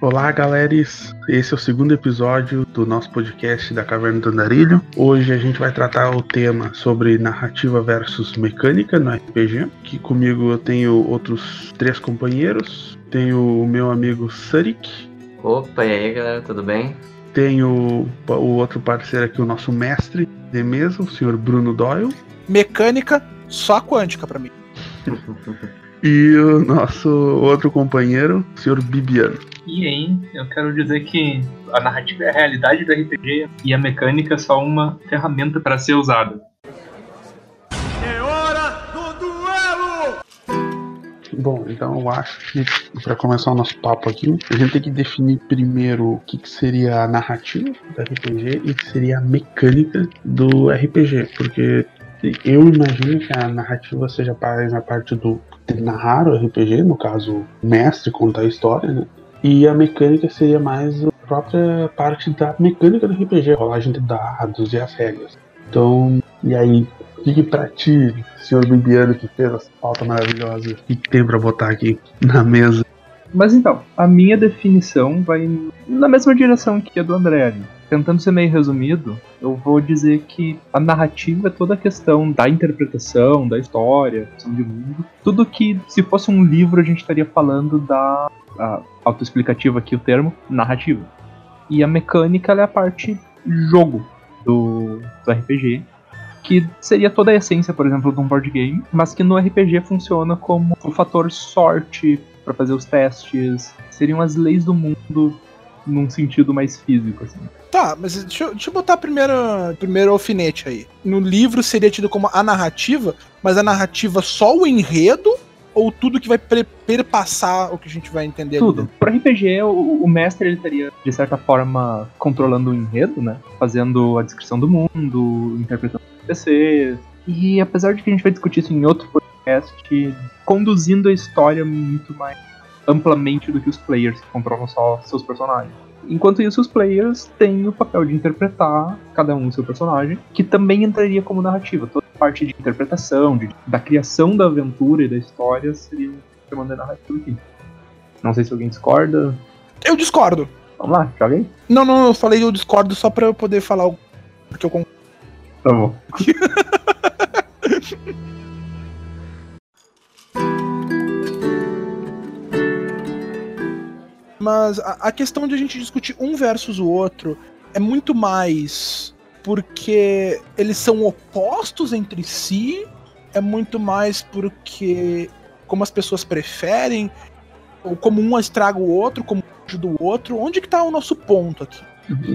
[0.00, 1.14] Olá, galeres!
[1.28, 4.80] Esse é o segundo episódio do nosso podcast da Caverna do Andarilho.
[4.96, 9.70] Hoje a gente vai tratar o tema sobre narrativa versus mecânica no RPG.
[9.84, 12.98] Que comigo eu tenho outros três companheiros.
[13.10, 14.90] Tenho o meu amigo Sarik.
[15.42, 16.96] Opa, e aí galera, tudo bem?
[17.34, 22.14] Tenho o outro parceiro aqui, o nosso mestre de mesa, o senhor Bruno Doyle.
[22.48, 24.50] Mecânica, só quântica para mim.
[26.02, 29.38] e o nosso outro companheiro, o senhor Bibiano.
[29.66, 31.40] E aí, eu quero dizer que
[31.72, 35.78] a narrativa é a realidade do RPG e a mecânica é só uma ferramenta para
[35.78, 36.40] ser usada.
[38.04, 40.18] É hora do duelo!
[41.38, 42.64] Bom, então eu acho que
[43.02, 46.48] para começar o nosso papo aqui, a gente tem que definir primeiro o que, que
[46.48, 51.86] seria a narrativa do RPG e o que seria a mecânica do RPG, porque
[52.44, 55.40] eu imagino que a narrativa seja mais a parte do
[55.74, 59.06] narrar o RPG, no caso, o mestre contar a história, né?
[59.42, 64.72] E a mecânica seria mais a própria parte da mecânica do RPG, rolagem de dados
[64.72, 65.38] e as regras.
[65.68, 66.86] Então, e aí,
[67.18, 71.38] o que pra ti, senhor Bibiano, que fez essa pauta maravilhosa, o que tem pra
[71.38, 72.84] botar aqui na mesa?
[73.32, 75.48] Mas então, a minha definição vai
[75.86, 77.54] na mesma direção que a do André.
[77.90, 82.48] Tentando ser meio resumido, eu vou dizer que a narrativa é toda a questão da
[82.48, 85.04] interpretação, da história, questão de mundo.
[85.24, 88.30] Tudo que, se fosse um livro, a gente estaria falando da
[89.04, 91.04] autoexplicativo aqui o termo, narrativa.
[91.68, 94.06] E a mecânica é a parte jogo
[94.44, 95.82] do, do RPG,
[96.44, 99.80] que seria toda a essência, por exemplo, de um board game, mas que no RPG
[99.80, 105.36] funciona como o fator sorte para fazer os testes, seriam as leis do mundo
[105.84, 107.40] num sentido mais físico, assim.
[107.70, 110.86] Tá, mas deixa eu, deixa eu botar a primeira, primeiro alfinete aí.
[111.04, 115.32] No livro seria tido como a narrativa, mas a narrativa só o enredo
[115.72, 118.88] ou tudo que vai perpassar o que a gente vai entender Tudo.
[118.98, 123.36] Para RPG, o, o, mestre ele estaria, de certa forma, controlando o enredo, né?
[123.58, 126.98] Fazendo a descrição do mundo, interpretando os NPCs.
[127.26, 130.14] E apesar de que a gente vai discutir isso em outro podcast,
[130.44, 132.36] conduzindo a história muito mais
[132.86, 135.72] amplamente do que os players que controlam só seus personagens.
[136.08, 140.42] Enquanto isso, os players têm o papel de interpretar cada um o seu personagem, que
[140.42, 141.86] também entraria como narrativa.
[141.86, 146.10] Toda a parte de interpretação, de, da criação da aventura e da história seria
[146.48, 147.36] chamando de narrativa aqui.
[148.22, 149.34] Não sei se alguém discorda.
[149.84, 150.48] Eu discordo.
[150.78, 151.46] Vamos lá, joga aí.
[151.68, 153.98] Não, não, eu falei eu discordo só pra eu poder falar o
[154.58, 154.90] que eu concordo.
[155.62, 155.94] Tá bom.
[164.40, 167.36] Mas a, a questão de a gente discutir um versus o outro
[167.74, 172.86] é muito mais porque eles são opostos entre si,
[173.32, 175.30] é muito mais porque
[175.66, 177.10] como as pessoas preferem,
[177.84, 180.38] ou como um estraga o outro, como ajuda o outro.
[180.38, 181.82] Onde que tá o nosso ponto aqui?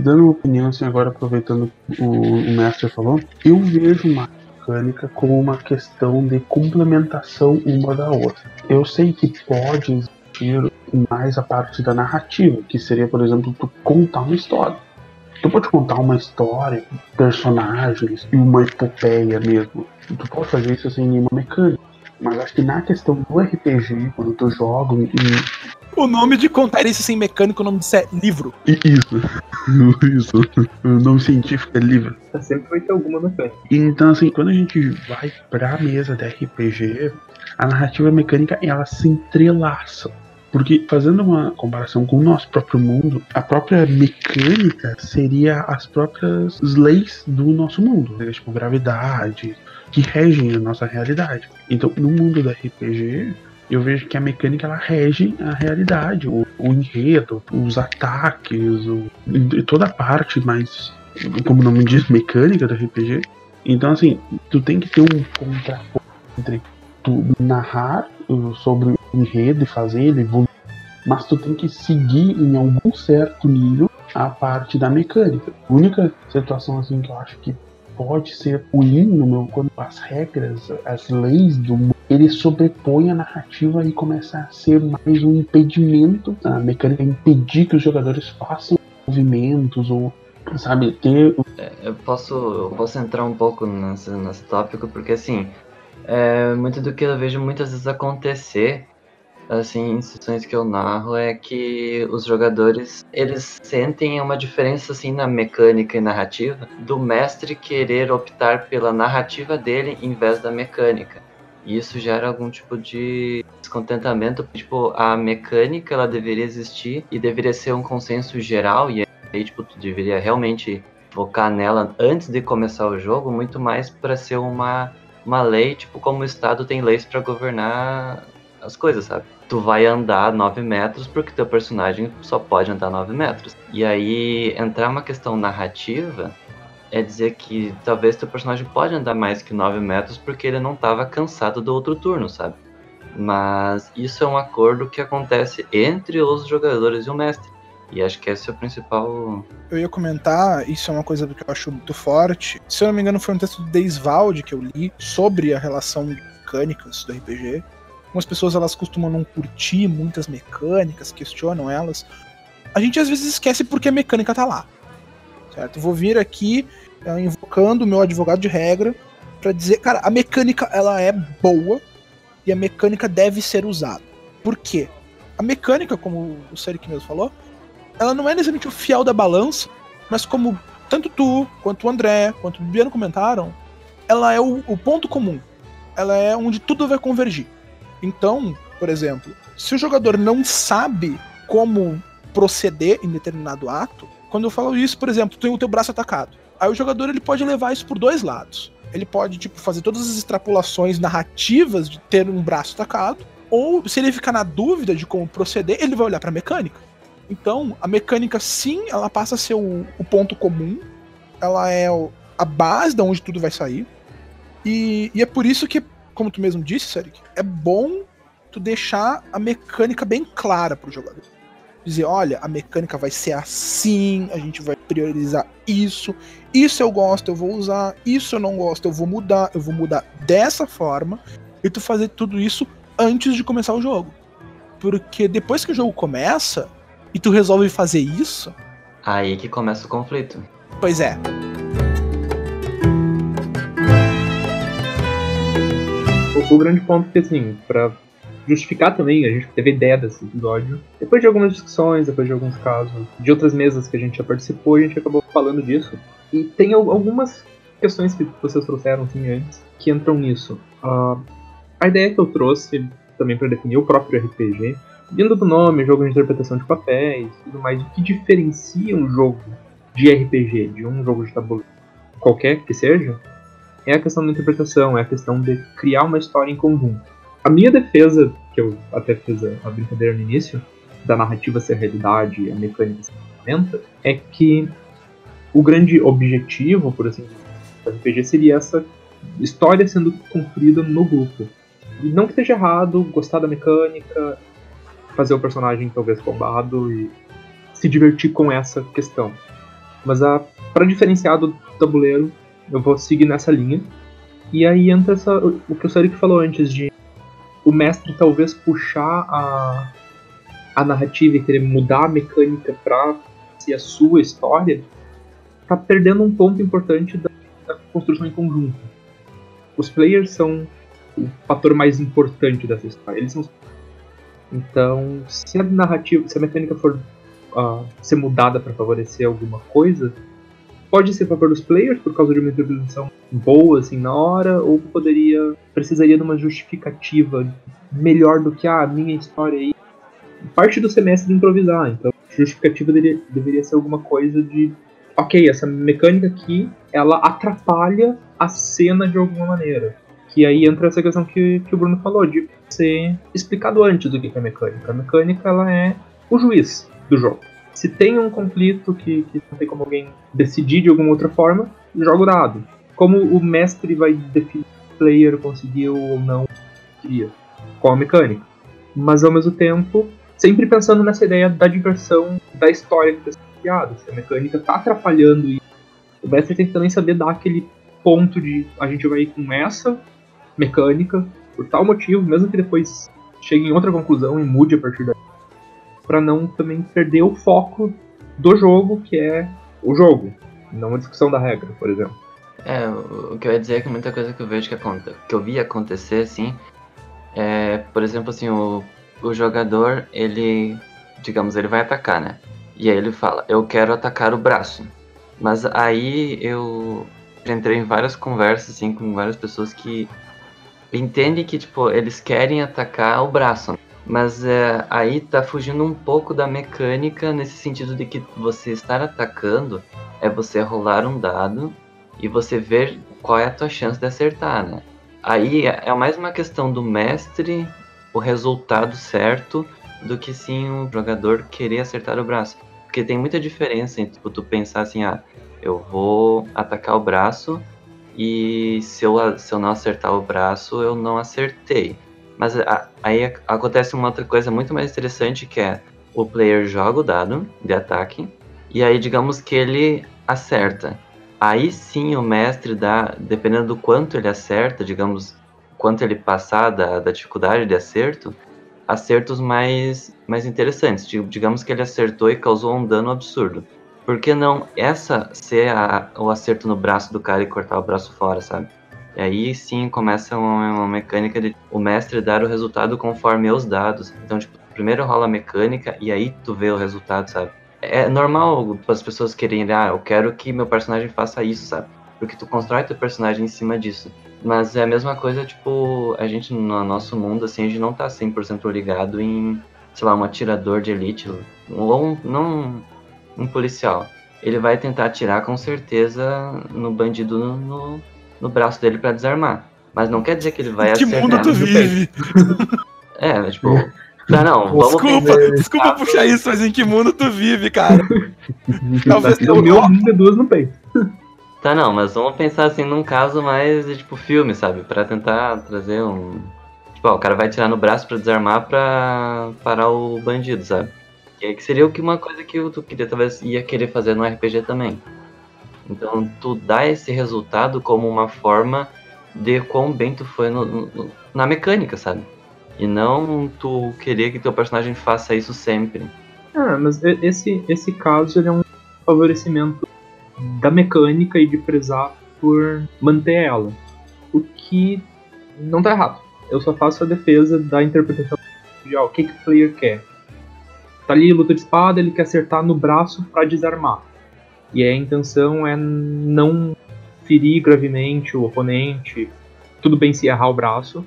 [0.01, 5.37] Dando uma opinião, assim, agora aproveitando o, o mestre falou, eu vejo uma mecânica como
[5.39, 8.49] uma questão de complementação uma da outra.
[8.69, 10.03] Eu sei que pode
[11.09, 14.78] mais a parte da narrativa, que seria, por exemplo, tu contar uma história.
[15.41, 16.84] Tu pode contar uma história,
[17.18, 19.85] personagens e uma epopeia mesmo.
[20.07, 21.84] Tu pode fazer isso sem nenhuma mecânica.
[22.19, 25.12] Mas acho que na questão do RPG, quando tu joga e.
[25.96, 28.53] O nome de contar isso sem mecânica, o nome disso é livro.
[28.66, 29.22] Isso.
[30.03, 30.41] Isso.
[30.84, 32.16] O nome científico é livro.
[32.41, 33.56] Sempre vai ter alguma mecânica.
[33.72, 37.12] Então, assim, quando a gente vai pra mesa de RPG,
[37.57, 40.12] a narrativa mecânica ela se entrelaça.
[40.55, 46.61] Porque fazendo uma comparação com o nosso próprio mundo, a própria mecânica seria as próprias
[46.61, 48.31] leis do nosso mundo, né?
[48.31, 49.53] tipo gravidade,
[49.91, 51.49] que regem a nossa realidade.
[51.69, 53.33] Então, no mundo do RPG,
[53.69, 59.11] eu vejo que a mecânica ela rege a realidade, o, o enredo, os ataques, o,
[59.67, 60.93] toda a parte mais,
[61.45, 63.23] como o nome diz, mecânica do RPG.
[63.66, 64.17] Então, assim,
[64.49, 66.05] tu tem que ter um contraponto
[66.40, 66.61] entre
[67.03, 68.08] tu narrar
[68.63, 70.50] sobre enredo e fazer ele evoluir,
[71.06, 75.52] mas tu tem que seguir em algum certo nível a parte da mecânica.
[75.70, 77.56] A única situação assim que eu acho que
[77.96, 83.16] pode ser ruim no meu quando as regras, as leis do mundo, ele sobrepõe a
[83.16, 88.78] narrativa e começa a ser mais um impedimento, a mecânica impedir que os jogadores façam
[89.08, 90.14] movimentos ou
[90.58, 95.47] sabe ter é, eu posso eu posso entrar um pouco nesse, nesse tópico porque assim
[96.08, 98.85] é, muito do que eu vejo muitas vezes acontecer,
[99.50, 105.12] assim, em situações que eu narro, é que os jogadores, eles sentem uma diferença, assim,
[105.12, 111.22] na mecânica e narrativa, do mestre querer optar pela narrativa dele em vez da mecânica.
[111.66, 114.47] E isso gera algum tipo de descontentamento.
[114.53, 118.92] Tipo, a mecânica ela deveria existir e deveria ser um consenso geral.
[118.92, 123.90] E aí, tipo, tu deveria realmente focar nela antes de começar o jogo, muito mais
[123.90, 124.94] para ser uma,
[125.26, 128.26] uma lei, tipo, como o Estado tem leis para governar
[128.62, 129.26] as coisas, sabe?
[129.47, 133.56] Tu vai andar 9 metros porque teu personagem só pode andar 9 metros.
[133.72, 136.34] E aí, entrar uma questão narrativa
[136.92, 140.74] é dizer que talvez teu personagem pode andar mais que 9 metros porque ele não
[140.74, 142.56] estava cansado do outro turno, sabe?
[143.16, 147.50] Mas isso é um acordo que acontece entre os jogadores e o mestre.
[147.92, 149.46] E acho que esse é o principal.
[149.70, 152.59] Eu ia comentar, isso é uma coisa que eu acho muito forte.
[152.68, 155.59] Se eu não me engano, foi um texto do Deisvald que eu li sobre a
[155.59, 157.64] relação de mecânicas do RPG.
[158.16, 162.06] Algumas pessoas elas costumam não curtir muitas mecânicas, questionam elas.
[162.73, 164.66] A gente às vezes esquece porque a mecânica tá lá.
[165.53, 165.82] Certo?
[165.82, 166.66] vou vir aqui
[167.06, 168.96] é, invocando o meu advogado de regra
[169.41, 171.82] para dizer, cara, a mecânica ela é boa
[172.46, 174.02] e a mecânica deve ser usada.
[174.41, 174.88] Por quê?
[175.38, 177.29] A mecânica, como o Serik mesmo falou,
[178.00, 179.68] ela não é necessariamente o fiel da balança,
[180.09, 180.58] mas como
[180.90, 183.53] tanto tu, quanto o André, quanto o Bibiano comentaram,
[184.08, 185.38] ela é o, o ponto comum.
[185.97, 187.46] Ela é onde tudo vai convergir.
[188.05, 192.02] Então, por exemplo, se o jogador não sabe como
[192.34, 196.37] proceder em determinado ato, quando eu falo isso, por exemplo, tem o teu braço atacado.
[196.59, 198.72] Aí o jogador ele pode levar isso por dois lados.
[198.93, 203.99] Ele pode tipo fazer todas as extrapolações narrativas de ter um braço atacado, ou se
[203.99, 206.79] ele ficar na dúvida de como proceder, ele vai olhar para mecânica.
[207.28, 210.79] Então, a mecânica, sim, ela passa a ser o, o ponto comum,
[211.41, 213.87] ela é o, a base de onde tudo vai sair.
[214.63, 218.03] E, e, é por isso que, como tu mesmo disse, Serik, é bom
[218.52, 221.23] tu deixar a mecânica bem clara pro jogador.
[221.84, 226.16] Dizer, olha, a mecânica vai ser assim, a gente vai priorizar isso,
[226.53, 229.73] isso eu gosto, eu vou usar, isso eu não gosto, eu vou mudar, eu vou
[229.73, 231.20] mudar dessa forma,
[231.64, 232.66] e tu fazer tudo isso
[232.97, 234.11] antes de começar o jogo.
[234.79, 236.67] Porque depois que o jogo começa,
[237.14, 238.53] e tu resolve fazer isso.
[239.05, 240.43] Aí que começa o conflito.
[240.82, 241.17] Pois é.
[246.50, 247.92] O, grande ponto que, assim, pra
[248.47, 250.80] justificar também, a gente teve ideia desse episódio.
[251.00, 254.24] Depois de algumas discussões, depois de alguns casos, de outras mesas que a gente já
[254.24, 255.97] participou, a gente acabou falando disso.
[256.32, 257.44] E tem algumas
[257.82, 260.60] questões que vocês trouxeram assim, antes que entram nisso.
[260.84, 261.20] Uh,
[261.80, 262.88] a ideia que eu trouxe
[263.18, 264.75] também para definir o próprio RPG
[265.12, 269.39] vindo do nome, jogo de interpretação de papéis, tudo mais, o que diferencia um jogo
[269.96, 271.70] de RPG de um jogo de tabuleiro,
[272.20, 273.20] qualquer que seja,
[273.86, 277.01] é a questão da interpretação, é a questão de criar uma história em conjunto.
[277.43, 280.62] A minha defesa, que eu até fiz a, brincadeira no início,
[281.05, 284.67] da narrativa ser realidade e a mecânica ser ferramenta, é que
[285.53, 287.36] o grande objetivo, por assim dizer,
[287.84, 288.84] do RPG seria essa
[289.39, 291.48] história sendo construída no grupo.
[292.01, 294.38] E não que esteja errado gostar da mecânica,
[295.15, 297.10] fazer o personagem talvez bombado e
[297.74, 299.32] se divertir com essa questão.
[300.03, 300.41] Mas a
[300.74, 302.32] para diferenciar do tabuleiro,
[302.72, 303.82] eu vou seguir nessa linha.
[304.51, 306.91] E aí entra essa, o que o Sarik falou antes de
[307.63, 309.91] o mestre talvez puxar a,
[310.75, 313.15] a narrativa e querer mudar a mecânica para
[313.58, 314.84] ser a sua história,
[315.67, 317.29] tá perdendo um ponto importante da,
[317.67, 318.75] da construção em conjunto.
[319.75, 320.68] Os players são
[321.18, 323.20] o fator mais importante dessa história.
[323.20, 323.50] Eles são
[324.51, 327.00] então, se a narrativa, se a mecânica for
[327.56, 330.13] uh, ser mudada para favorecer alguma coisa,
[330.89, 334.80] pode ser favor dos players por causa de uma interpretação boa assim na hora, ou
[334.80, 337.48] poderia precisaria de uma justificativa
[337.92, 339.74] melhor do que ah, a minha história aí.
[340.54, 344.72] Parte do semestre improvisar, então justificativa deveria, deveria ser alguma coisa de
[345.18, 349.96] ok, essa mecânica aqui ela atrapalha a cena de alguma maneira.
[350.30, 354.20] Que aí entra essa questão que, que o Bruno falou, de ser explicado antes do
[354.20, 354.92] que é mecânica.
[354.92, 355.96] A mecânica ela é
[356.30, 357.39] o juiz do jogo.
[357.75, 361.70] Se tem um conflito que, que não tem como alguém decidir de alguma outra forma,
[361.94, 362.63] joga o dado.
[362.96, 366.48] Como o mestre vai definir se o player conseguiu ou não
[367.01, 367.29] queria.
[367.82, 368.41] Qual a mecânica.
[368.96, 373.62] Mas ao mesmo tempo, sempre pensando nessa ideia da diversão da história que está sendo
[373.62, 373.98] criada.
[373.98, 375.62] Se a mecânica está atrapalhando isso,
[376.24, 377.67] o mestre tem que também saber dar aquele
[378.01, 380.00] ponto de a gente vai ir com essa
[380.58, 381.27] mecânica,
[381.58, 383.10] por tal motivo, mesmo que depois
[383.41, 385.14] chegue em outra conclusão e mude a partir daí,
[386.06, 387.94] para não também perder o foco
[388.38, 389.48] do jogo, que é
[389.82, 390.34] o jogo,
[390.72, 392.16] não a discussão da regra, por exemplo.
[392.66, 395.14] É, o que eu ia dizer é que muita coisa que eu vejo que, aconte,
[395.28, 396.56] que eu vi acontecer, assim,
[397.36, 398.84] é, por exemplo, assim, o,
[399.22, 400.78] o jogador, ele,
[401.22, 402.40] digamos, ele vai atacar, né?
[402.76, 404.86] E aí ele fala, eu quero atacar o braço.
[405.40, 407.06] Mas aí eu
[407.46, 410.10] entrei em várias conversas, assim, com várias pessoas que
[410.92, 413.78] entende que, tipo, eles querem atacar o braço.
[414.06, 419.02] Mas é, aí tá fugindo um pouco da mecânica nesse sentido de que você estar
[419.02, 419.82] atacando
[420.22, 421.74] é você rolar um dado
[422.20, 424.84] e você ver qual é a tua chance de acertar, né?
[425.24, 427.68] Aí é mais uma questão do mestre,
[428.14, 429.66] o resultado certo,
[430.04, 432.58] do que sim o jogador querer acertar o braço.
[432.84, 435.24] Porque tem muita diferença entre tipo, tu pensar assim, ah,
[435.62, 437.60] eu vou atacar o braço
[438.16, 441.98] e se eu, se eu não acertar o braço, eu não acertei.
[442.38, 445.82] Mas a, aí acontece uma outra coisa muito mais interessante que é
[446.13, 448.27] o player joga o dado de ataque
[448.70, 450.98] e aí digamos que ele acerta.
[451.39, 455.36] Aí sim o mestre dá, dependendo do quanto ele acerta, digamos,
[455.77, 458.34] quanto ele passar da, da dificuldade de acerto,
[458.88, 461.08] acertos mais, mais interessantes.
[461.08, 463.65] Digamos que ele acertou e causou um dano absurdo.
[464.06, 467.84] Por que não essa ser a, o acerto no braço do cara e cortar o
[467.84, 468.68] braço fora, sabe?
[469.15, 473.65] E aí sim começa uma, uma, mecânica de o mestre dar o resultado conforme os
[473.65, 474.13] dados.
[474.24, 477.51] Então, tipo, primeiro rola a mecânica e aí tu vê o resultado, sabe?
[477.81, 481.88] É normal as pessoas querem, ah, eu quero que meu personagem faça isso, sabe?
[482.19, 484.12] Porque tu constrói teu personagem em cima disso.
[484.43, 487.93] Mas é a mesma coisa, tipo, a gente no nosso mundo, assim, a gente não
[487.93, 489.62] tá 100% ligado em,
[489.93, 491.31] sei lá, um atirador de elite,
[491.69, 492.84] ou um, não
[493.38, 494.07] um policial.
[494.43, 498.01] Ele vai tentar atirar com certeza no bandido no,
[498.42, 499.65] no braço dele para desarmar.
[499.94, 501.22] Mas não quer dizer que ele vai que acertar.
[501.22, 502.10] Que mundo tu vive?
[503.18, 503.70] É, tipo...
[504.27, 508.04] Não, não, vamos Desculpa, desculpa puxar isso, mas em que mundo tu vive, cara?
[509.08, 510.74] Talvez o meu é duas no peito.
[511.62, 514.82] Tá, não, mas vamos pensar assim num caso mais de tipo filme, sabe?
[514.82, 516.39] Pra tentar trazer um.
[516.96, 520.89] Tipo, ó, o cara vai tirar no braço pra desarmar pra parar o bandido, sabe?
[521.39, 524.63] Que seria o que uma coisa que tu queria, talvez ia querer fazer no RPG
[524.63, 525.00] também.
[525.89, 528.89] Então, tu dá esse resultado como uma forma
[529.34, 532.22] de quão bem tu foi no, no, na mecânica, sabe?
[532.80, 536.06] E não tu querer que teu personagem faça isso sempre.
[536.54, 538.63] Ah, mas esse, esse caso ele é um
[539.06, 539.88] favorecimento
[540.60, 543.72] da mecânica e de prezar por manter ela.
[544.34, 545.01] O que
[545.60, 546.20] não tá errado.
[546.50, 548.38] Eu só faço a defesa da interpretação
[548.86, 550.04] de ó, o que, que o player quer.
[551.08, 554.01] Tá ali, luta de espada, ele quer acertar no braço para desarmar
[554.75, 556.75] e a intenção é não
[557.24, 559.29] ferir gravemente o oponente,
[559.82, 561.03] tudo bem se errar o braço.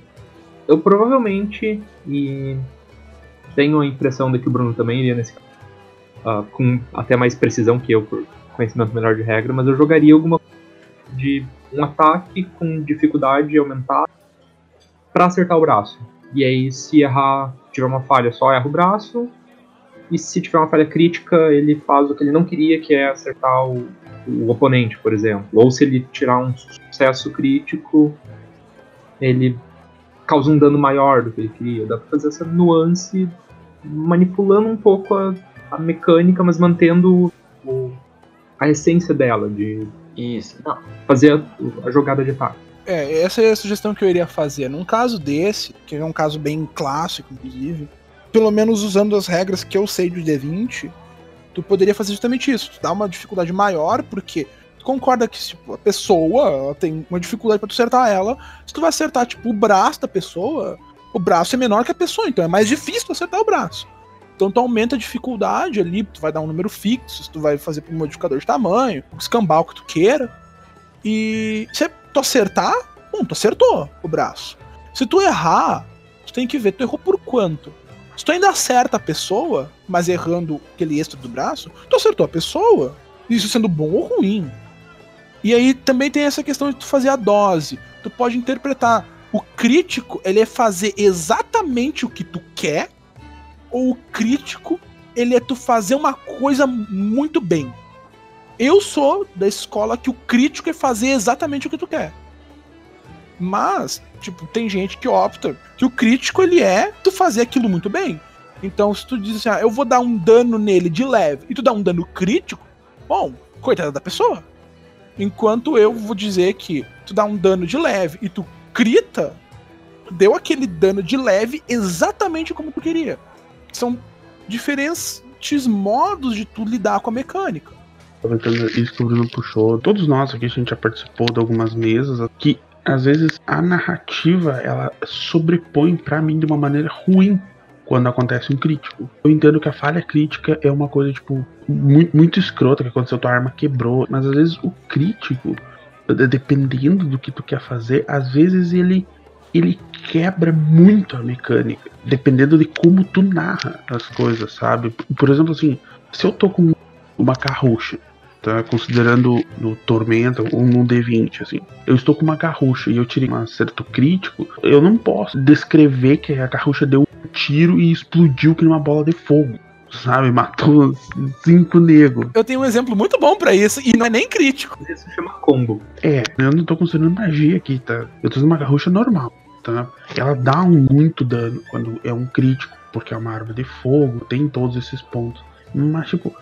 [0.67, 2.57] Eu provavelmente, e
[3.55, 5.47] tenho a impressão de que o Bruno também iria nesse caso,
[6.25, 10.15] uh, com até mais precisão que eu, por conhecimento melhor de regra, mas eu jogaria
[10.15, 10.41] alguma
[11.13, 14.09] de um ataque com dificuldade aumentada
[15.13, 15.99] para acertar o braço.
[16.35, 19.29] E aí, se errar, tiver uma falha, só erra o braço,
[20.11, 23.09] e se tiver uma falha crítica, ele faz o que ele não queria, que é
[23.09, 23.87] acertar o,
[24.27, 25.47] o oponente, por exemplo.
[25.53, 28.15] Ou se ele tirar um sucesso crítico,
[29.21, 29.59] ele
[30.27, 31.87] causa um dano maior do que ele queria.
[31.87, 33.29] Dá pra fazer essa nuance
[33.85, 35.35] manipulando um pouco a,
[35.71, 37.33] a mecânica, mas mantendo
[37.65, 37.93] o,
[38.59, 39.87] a essência dela, de
[40.17, 40.63] Isso.
[41.07, 42.59] fazer a, a jogada de ataque.
[42.87, 44.69] É, essa é a sugestão que eu iria fazer.
[44.69, 47.87] Num caso desse, que é um caso bem clássico, inclusive,
[48.33, 50.91] pelo menos usando as regras que eu sei do D20,
[51.55, 52.73] tu poderia fazer justamente isso.
[52.73, 54.47] Tu dá uma dificuldade maior, porque
[54.79, 58.37] tu concorda que tipo, a pessoa tem uma dificuldade para tu acertar ela.
[58.67, 60.79] Se tu vai acertar, tipo, o braço da pessoa,
[61.13, 63.87] o braço é menor que a pessoa, então é mais difícil tu acertar o braço.
[64.37, 67.83] Então tu aumenta a dificuldade ali, tu vai dar um número fixo, tu vai fazer
[67.91, 70.33] um modificador de tamanho, o escambau que tu queira.
[71.05, 72.73] E se tu acertar,
[73.11, 74.57] bom, tu acertou o braço.
[74.95, 75.85] Se tu errar,
[76.25, 77.75] tu tem que ver, tu errou por quanto?
[78.19, 82.29] Se tu ainda acerta a pessoa, mas errando aquele extra do braço, tu acertou a
[82.29, 82.97] pessoa.
[83.31, 84.51] Isso sendo bom ou ruim.
[85.45, 87.79] E aí também tem essa questão de tu fazer a dose.
[88.03, 89.07] Tu pode interpretar.
[89.33, 92.91] O crítico, ele é fazer exatamente o que tu quer,
[93.71, 94.81] ou o crítico,
[95.15, 97.73] ele é tu fazer uma coisa muito bem.
[98.59, 102.13] Eu sou da escola que o crítico é fazer exatamente o que tu quer.
[103.39, 107.89] Mas, tipo, tem gente que opta que o crítico ele é tu fazer aquilo muito
[107.89, 108.21] bem.
[108.63, 111.55] Então, se tu diz assim, ah, eu vou dar um dano nele de leve e
[111.55, 112.67] tu dá um dano crítico,
[113.09, 114.43] bom, coitada da pessoa.
[115.19, 119.35] Enquanto eu vou dizer que tu dá um dano de leve e tu crita,
[120.11, 123.19] deu aquele dano de leve exatamente como tu queria.
[123.73, 123.99] São
[124.49, 125.23] diferentes
[125.67, 127.73] modos de tu lidar com a mecânica.
[128.77, 132.29] Isso que o Bruno puxou, todos nós aqui a gente já participou de algumas mesas
[132.39, 137.41] que às vezes a narrativa ela sobrepõe para mim de uma maneira ruim
[137.85, 139.09] quando acontece um crítico.
[139.25, 143.19] Eu entendo que a falha crítica é uma coisa, tipo, muito, muito escrota, que aconteceu,
[143.19, 145.57] tua arma quebrou, mas às vezes o crítico,
[146.29, 149.07] dependendo do que tu quer fazer, às vezes ele
[149.55, 149.79] ele
[150.11, 154.91] quebra muito a mecânica, dependendo de como tu narra as coisas, sabe?
[155.17, 155.79] Por exemplo, assim,
[156.13, 156.75] se eu tô com
[157.17, 157.99] uma carrucha,
[158.49, 158.63] tá?
[158.63, 163.29] Considerando no Tormenta ou no D20, assim, eu estou com uma carrucha e eu tirei
[163.29, 168.55] um acerto crítico, eu não posso descrever que a carrucha deu um tiro e explodiu
[168.55, 169.59] que uma bola de fogo.
[169.91, 170.95] Sabe, matou
[171.43, 172.31] cinco negros.
[172.35, 174.79] Eu tenho um exemplo muito bom pra isso e não é nem crítico.
[174.87, 175.81] Isso chama combo.
[176.03, 178.07] É, eu não tô considerando magia aqui, tá?
[178.23, 179.87] Eu tô usando uma carrucha normal, tá?
[180.15, 184.27] Ela dá um muito dano quando é um crítico, porque é uma arma de fogo,
[184.27, 185.43] tem todos esses pontos.
[185.75, 186.35] Mas, tipo,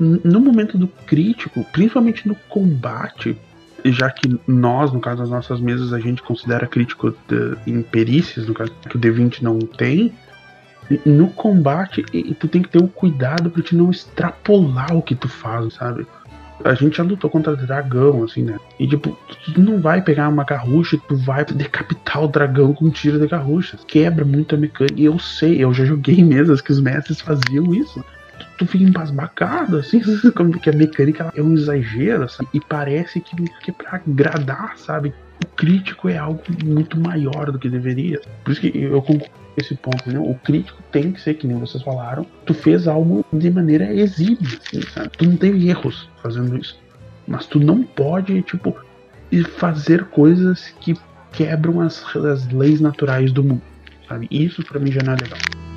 [0.00, 3.36] no momento do crítico, principalmente no combate,
[3.84, 8.46] já que nós, no caso das nossas mesas, a gente considera crítico de- em perícias,
[8.46, 10.12] no caso que o D20 não tem,
[11.06, 12.02] no combate
[12.38, 16.06] tu tem que ter o cuidado pra te não extrapolar o que tu faz, sabe?
[16.64, 18.58] A gente já lutou contra dragão, assim, né?
[18.78, 19.16] E tipo,
[19.54, 23.18] tu não vai pegar uma carrucha e tu vai decapitar o dragão com um tiro
[23.18, 23.78] de carrucha.
[23.86, 24.94] Quebra muito a mecânica.
[25.00, 28.04] E eu sei, eu já joguei mesas que os mestres faziam isso.
[28.60, 30.02] Tu, fica embasbacado, assim,
[30.36, 33.34] como que a mecânica é um exagero, assim, e parece que,
[33.66, 35.14] é pra agradar, sabe?
[35.42, 38.20] O crítico é algo muito maior do que deveria.
[38.44, 40.18] Por isso que eu concordo esse ponto, né?
[40.18, 44.58] O crítico tem que ser, que nem vocês falaram, tu fez algo de maneira exímia,
[44.60, 45.10] assim, sabe?
[45.16, 46.78] Tu não teve erros fazendo isso.
[47.26, 48.76] Mas tu não pode, tipo,
[49.56, 50.94] fazer coisas que
[51.32, 53.62] quebram as, as leis naturais do mundo,
[54.06, 54.28] sabe?
[54.30, 55.69] Isso pra mim já não é legal.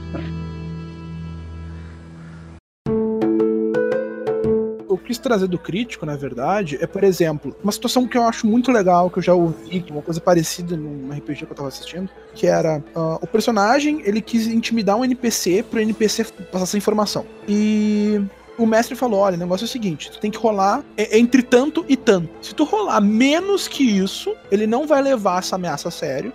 [5.24, 9.10] Trazer do crítico, na verdade, é, por exemplo, uma situação que eu acho muito legal,
[9.10, 12.84] que eu já ouvi, uma coisa parecida num RPG que eu tava assistindo, que era
[12.96, 17.26] ah, o personagem, ele quis intimidar um NPC pro NPC passar essa informação.
[17.48, 18.22] E
[18.58, 21.42] o mestre falou: olha, o negócio é o seguinte, tu tem que rolar é- entre
[21.42, 22.30] tanto e tanto.
[22.42, 26.34] Se tu rolar menos que isso, ele não vai levar essa ameaça a sério.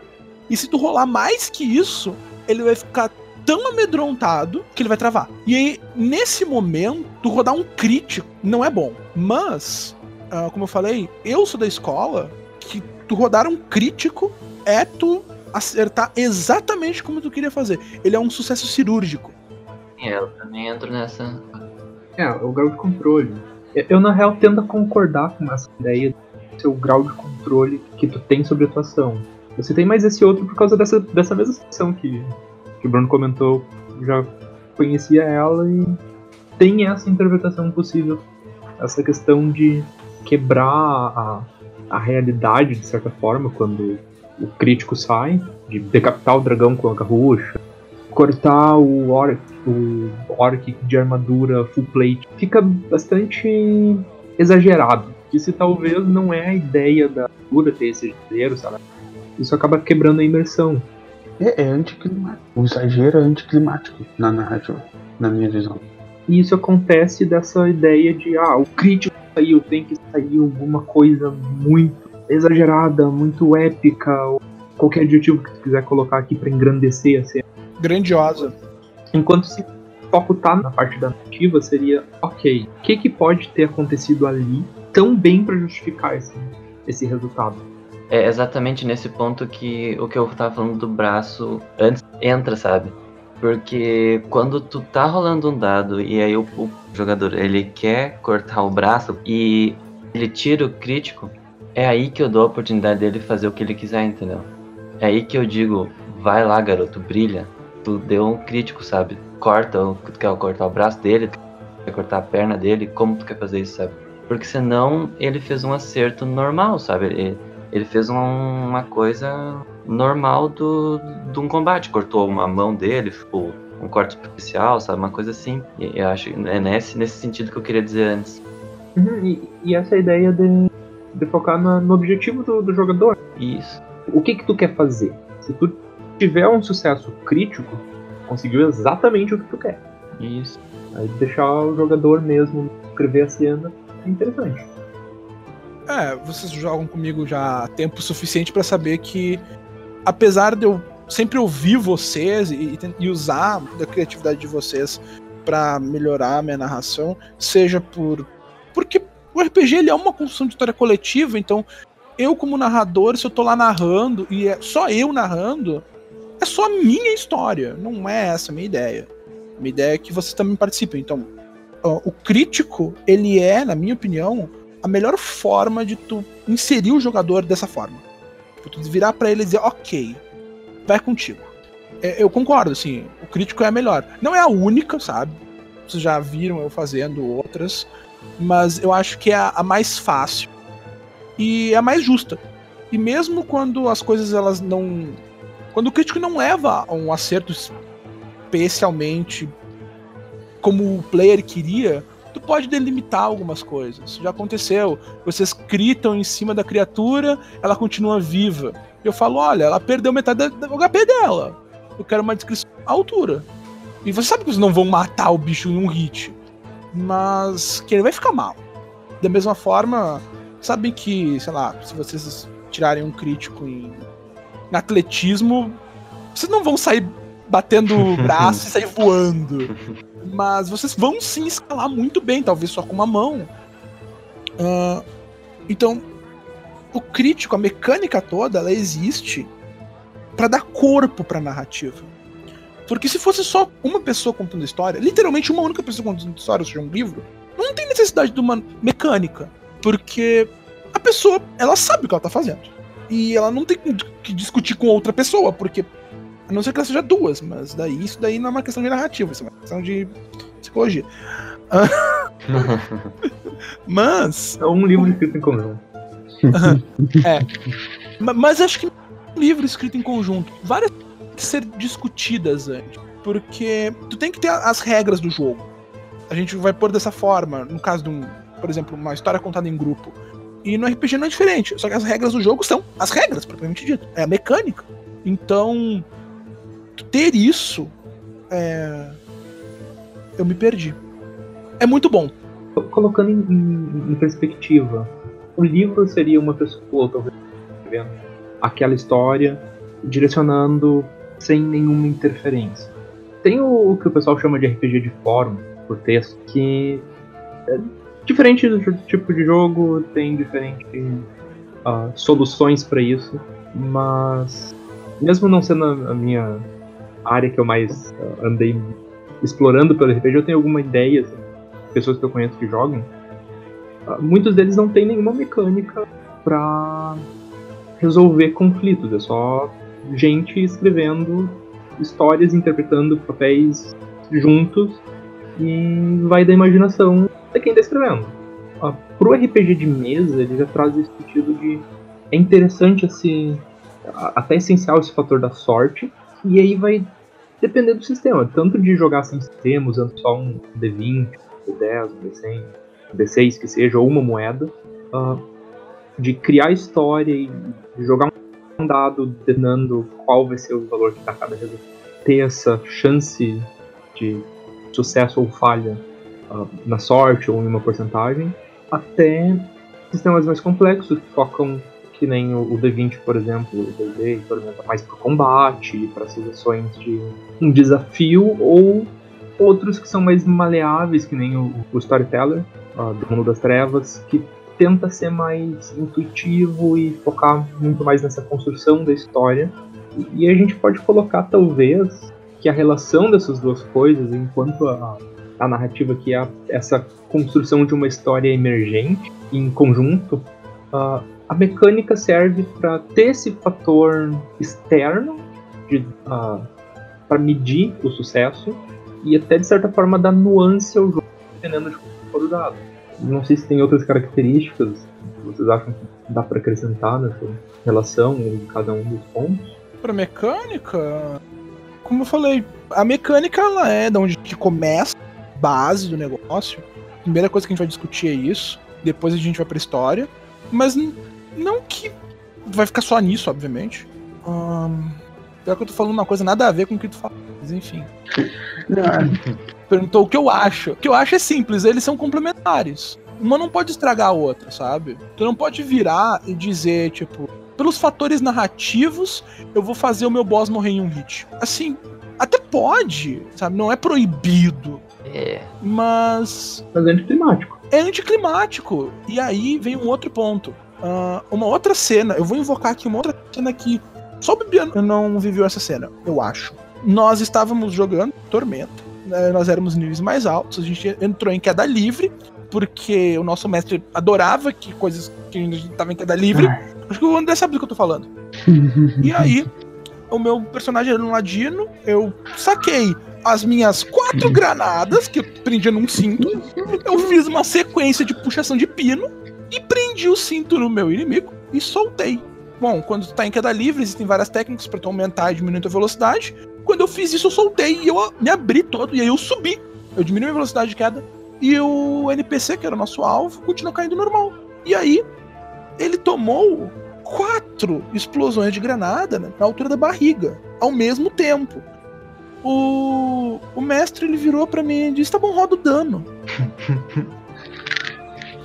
[0.50, 2.14] E se tu rolar mais que isso,
[2.46, 3.10] ele vai ficar
[3.48, 5.26] tão amedrontado que ele vai travar.
[5.46, 8.92] E aí, nesse momento, tu rodar um crítico não é bom.
[9.16, 9.96] Mas,
[10.30, 12.30] ah, como eu falei, eu sou da escola
[12.60, 14.30] que tu rodar um crítico
[14.66, 17.80] é tu acertar exatamente como tu queria fazer.
[18.04, 19.32] Ele é um sucesso cirúrgico.
[19.98, 21.42] Sim, eu também entro nessa.
[22.18, 23.34] É, o grau de controle.
[23.74, 26.14] Eu, na real, tendo a concordar com essa ideia
[26.52, 29.18] do seu grau de controle que tu tem sobre a tua ação.
[29.56, 32.22] Você tem mais esse outro por causa dessa, dessa mesma situação que,
[32.80, 33.64] que o Bruno comentou.
[34.02, 34.24] Já
[34.76, 35.84] conhecia ela e
[36.58, 38.20] tem essa interpretação possível.
[38.80, 39.82] Essa questão de
[40.24, 41.42] quebrar a,
[41.90, 43.98] a realidade, de certa forma, quando
[44.40, 47.60] o crítico sai, de decapitar o dragão com a carrucha,
[48.10, 52.20] cortar o orc, o orc de armadura full plate.
[52.36, 53.96] Fica bastante
[54.38, 55.14] exagerado.
[55.36, 58.76] Se talvez não é a ideia da armadura ter esse exagero, sabe?
[59.38, 60.82] Isso acaba quebrando a imersão.
[61.40, 62.42] É, é anticlimático.
[62.54, 64.82] O exagero é anticlimático na narrativa,
[65.18, 65.78] na minha visão.
[66.28, 71.30] E isso acontece dessa ideia de, ah, o crítico saiu, tem que sair alguma coisa
[71.30, 74.42] muito exagerada, muito épica, ou
[74.76, 77.44] qualquer adjetivo que tu quiser colocar aqui para engrandecer a cena.
[77.80, 78.52] Grandiosa.
[79.14, 79.64] Enquanto se
[80.10, 84.64] foco tá na parte da narrativa, seria, ok, o que, que pode ter acontecido ali
[84.92, 86.34] tão bem para justificar esse,
[86.86, 87.56] esse resultado?
[88.10, 92.90] É exatamente nesse ponto que o que eu tava falando do braço antes entra, sabe?
[93.40, 98.62] Porque quando tu tá rolando um dado e aí o, o jogador ele quer cortar
[98.62, 99.76] o braço e
[100.14, 101.30] ele tira o crítico,
[101.74, 104.40] é aí que eu dou a oportunidade dele fazer o que ele quiser, entendeu?
[105.00, 105.88] É aí que eu digo,
[106.20, 107.46] vai lá, garoto, brilha.
[107.84, 109.16] Tu deu um crítico, sabe?
[109.38, 111.38] Corta, tu quer cortar o braço dele, tu
[111.84, 113.92] quer cortar a perna dele, como tu quer fazer isso, sabe?
[114.26, 117.06] Porque senão ele fez um acerto normal, sabe?
[117.06, 117.38] Ele,
[117.72, 121.00] ele fez um, uma coisa normal do,
[121.32, 121.90] de um combate.
[121.90, 123.52] Cortou uma mão dele, tipo,
[123.82, 124.98] um corte especial, sabe?
[124.98, 125.62] Uma coisa assim.
[125.78, 128.42] E eu acho é nesse, nesse sentido que eu queria dizer antes.
[128.96, 130.70] Uhum, e, e, essa ideia de,
[131.14, 133.16] de focar na, no objetivo do, do, jogador.
[133.38, 133.82] Isso.
[134.12, 135.12] O que que tu quer fazer?
[135.40, 135.70] Se tu
[136.18, 137.76] tiver um sucesso crítico,
[138.26, 139.78] conseguiu exatamente o que tu quer.
[140.18, 140.58] Isso.
[140.94, 143.72] Aí deixar o jogador mesmo escrever a cena
[144.04, 144.64] é interessante.
[145.88, 149.40] É, vocês jogam comigo já há tempo suficiente para saber que,
[150.04, 155.00] apesar de eu sempre ouvir vocês e, e usar da criatividade de vocês
[155.46, 158.26] para melhorar a minha narração, seja por.
[158.74, 159.00] Porque
[159.32, 161.64] o RPG ele é uma construção de história coletiva, então
[162.18, 165.82] eu, como narrador, se eu tô lá narrando e é só eu narrando,
[166.38, 169.08] é só a minha história, não é essa a minha ideia.
[169.56, 171.00] A minha ideia é que vocês também participem.
[171.00, 171.26] Então,
[171.82, 174.50] o crítico, ele é, na minha opinião,
[174.82, 177.98] a melhor forma de tu inserir o jogador dessa forma.
[178.70, 180.14] Tu virar para ele e dizer, ok,
[180.86, 181.40] vai contigo.
[182.02, 184.04] É, eu concordo, assim, o crítico é a melhor.
[184.20, 185.32] Não é a única, sabe?
[185.86, 187.86] Vocês já viram eu fazendo outras,
[188.38, 190.50] mas eu acho que é a, a mais fácil
[191.38, 192.38] e é a mais justa.
[192.92, 195.08] E mesmo quando as coisas elas não.
[195.72, 197.52] Quando o crítico não leva a um acerto
[198.44, 199.48] especialmente
[200.60, 204.16] como o player queria, tu pode delimitar algumas coisas.
[204.22, 204.98] Já aconteceu.
[205.24, 208.72] Vocês gritam em cima da criatura, ela continua viva.
[209.04, 211.56] Eu falo, olha, ela perdeu metade do HP dela.
[211.98, 213.44] Eu quero uma descrição à altura.
[214.04, 216.34] E você sabe que vocês não vão matar o bicho em um hit.
[216.94, 218.56] Mas que ele vai ficar mal.
[219.20, 220.20] Da mesma forma,
[220.60, 223.92] sabem que, sei lá, se vocês tirarem um crítico em,
[224.72, 225.72] em atletismo,
[226.34, 227.06] vocês não vão sair
[227.48, 229.76] batendo o braço e sair voando.
[230.32, 233.48] Mas vocês vão sim escalar muito bem, talvez só com uma mão.
[234.54, 235.04] Uh,
[235.68, 236.02] então,
[236.92, 239.46] o crítico, a mecânica toda, ela existe
[240.36, 242.02] para dar corpo para narrativa.
[242.86, 246.66] Porque se fosse só uma pessoa contando história, literalmente uma única pessoa contando história, ou
[246.66, 247.22] seja, um livro,
[247.56, 249.50] não tem necessidade de uma mecânica.
[249.82, 250.48] Porque
[250.94, 252.60] a pessoa, ela sabe o que ela tá fazendo.
[253.10, 253.78] E ela não tem
[254.22, 255.84] que discutir com outra pessoa, porque.
[256.48, 258.82] A não ser que ela seja duas, mas daí isso daí não é uma questão
[258.82, 260.08] de narrativa, isso é uma questão de
[260.60, 261.04] psicologia.
[263.86, 264.58] mas.
[264.60, 265.80] É um livro escrito em conjunto.
[267.24, 267.40] é.
[268.20, 270.52] Mas acho que um livro escrito em conjunto.
[270.62, 273.00] Várias têm que ser discutidas antes.
[273.22, 275.66] Porque tu tem que ter as regras do jogo.
[276.30, 278.22] A gente vai pôr dessa forma, no caso de um,
[278.60, 280.12] por exemplo, uma história contada em grupo.
[280.64, 281.74] E no RPG não é diferente.
[281.78, 284.06] Só que as regras do jogo são as regras, propriamente dito.
[284.14, 284.84] É a mecânica.
[285.24, 286.04] Então,
[287.04, 287.88] ter isso.
[288.50, 289.10] É...
[290.38, 290.94] Eu me perdi.
[291.80, 292.30] É muito bom.
[292.90, 295.08] Colocando em, em, em perspectiva,
[295.56, 297.34] o livro seria uma pessoa, talvez,
[298.60, 299.60] aquela história,
[300.04, 301.04] direcionando
[301.38, 302.90] sem nenhuma interferência.
[303.42, 305.56] Tem o, o que o pessoal chama de RPG de fórum,
[305.86, 307.00] por texto, que
[307.68, 307.78] é
[308.24, 310.84] diferente do tipo de jogo, tem diferentes
[311.84, 313.40] uh, soluções para isso,
[313.74, 314.74] mas
[315.20, 316.58] mesmo não sendo a minha
[317.32, 318.80] área que eu mais uh, andei
[319.42, 321.36] explorando pelo RPG, eu tenho alguma ideia, assim,
[321.92, 323.04] pessoas que eu conheço que jogam,
[324.06, 326.06] uh, muitos deles não têm nenhuma mecânica
[326.44, 327.16] para
[327.98, 329.70] resolver conflitos, é só
[330.14, 331.48] gente escrevendo
[332.00, 333.94] histórias, interpretando papéis
[334.30, 335.00] juntos
[335.58, 338.26] e vai da imaginação de quem está escrevendo.
[338.82, 341.78] Uh, pro RPG de mesa, ele já traz esse sentido de
[342.30, 343.56] é interessante esse
[344.34, 346.12] até essencial esse fator da sorte
[346.44, 347.04] e aí vai
[347.60, 351.28] depender do sistema, tanto de jogar sem sistema, usando só um D20,
[351.66, 352.64] um D10, um D100,
[353.12, 354.66] um D6 que seja, ou uma moeda,
[355.12, 355.40] uh,
[356.18, 357.50] de criar história e
[357.98, 358.32] jogar
[358.78, 361.98] um dado determinando qual vai ser o valor que dá cada resultado.
[362.24, 363.60] Ter essa chance
[364.14, 364.40] de
[364.92, 365.96] sucesso ou falha
[366.50, 368.54] uh, na sorte ou em uma porcentagem,
[368.90, 369.56] até
[370.10, 371.80] sistemas mais complexos que focam
[372.18, 376.28] que nem o, o D20, por exemplo, o D&D, por exemplo, mais para combate, para
[376.28, 377.20] situações de
[377.60, 379.06] um desafio, ou
[379.58, 382.64] outros que são mais maleáveis, que nem o, o Storyteller,
[382.96, 384.42] uh, do Mundo das Trevas, que
[384.76, 389.70] tenta ser mais intuitivo e focar muito mais nessa construção da história.
[390.16, 395.18] E, e a gente pode colocar, talvez, que a relação dessas duas coisas, enquanto a,
[395.58, 400.42] a narrativa que é essa construção de uma história emergente em conjunto,
[400.92, 404.30] uh, a mecânica serve para ter esse fator
[404.60, 405.36] externo
[406.26, 406.66] uh,
[407.26, 408.76] para medir o sucesso
[409.24, 412.76] e até de certa forma dar nuance ao jogo, dependendo de como for o dado.
[413.20, 417.46] Não sei se tem outras características que vocês acham que dá para acrescentar nessa
[417.84, 419.76] relação em cada um dos pontos.
[420.00, 421.40] Para mecânica,
[422.04, 425.16] como eu falei, a mecânica ela é da onde que começa,
[425.56, 426.82] base do negócio.
[427.20, 428.78] A primeira coisa que a gente vai discutir é isso.
[429.02, 430.28] Depois a gente vai pra história.
[430.70, 430.94] Mas
[431.58, 432.12] não que
[432.66, 434.06] vai ficar só nisso, obviamente.
[434.46, 435.10] Um,
[435.64, 437.34] pior que eu tô falando uma coisa nada a ver com o que tu fala.
[437.60, 438.04] Mas enfim.
[439.88, 440.92] Perguntou o que eu acho.
[440.92, 443.18] O que eu acho é simples, eles são complementares.
[443.40, 445.16] Uma não pode estragar a outra, sabe?
[445.36, 449.44] Tu não pode virar e dizer, tipo, pelos fatores narrativos,
[449.74, 451.46] eu vou fazer o meu boss morrer em um hit.
[451.60, 451.96] Assim,
[452.38, 453.76] até pode, sabe?
[453.76, 455.00] Não é proibido.
[455.26, 455.62] É.
[455.80, 456.84] Mas.
[456.94, 457.78] Mas é anticlimático.
[457.90, 459.12] É anticlimático.
[459.28, 460.74] E aí vem um outro ponto.
[460.98, 464.00] Uh, uma outra cena, eu vou invocar aqui uma outra cena que
[464.40, 466.72] só o Bibiano não viveu essa cena, eu acho.
[467.04, 468.90] Nós estávamos jogando Tormenta,
[469.26, 472.32] né, nós éramos níveis mais altos, a gente entrou em queda livre,
[472.70, 476.66] porque o nosso mestre adorava que coisas que a gente estava em queda livre.
[477.08, 478.28] Acho que o André sabe do que eu tô falando.
[479.22, 479.66] e aí,
[480.30, 485.92] o meu personagem era um ladino, eu saquei as minhas quatro granadas, que eu prendia
[485.92, 486.62] num cinto,
[487.04, 489.30] eu fiz uma sequência de puxação de pino
[489.70, 492.40] e prendi o cinto no meu inimigo e soltei.
[492.80, 495.84] Bom, quando tu tá em queda livre, existem várias técnicas para tu aumentar e diminuir
[495.84, 496.54] a velocidade.
[496.84, 499.80] Quando eu fiz isso, eu soltei e eu me abri todo, e aí eu subi.
[500.16, 501.24] Eu diminui a velocidade de queda,
[501.60, 504.52] e o NPC, que era o nosso alvo, continuou caindo normal.
[504.86, 505.24] E aí,
[505.98, 506.90] ele tomou
[507.24, 511.82] quatro explosões de granada né, na altura da barriga, ao mesmo tempo.
[512.64, 516.24] O, o mestre ele virou para mim e disse: Tá bom, roda o dano.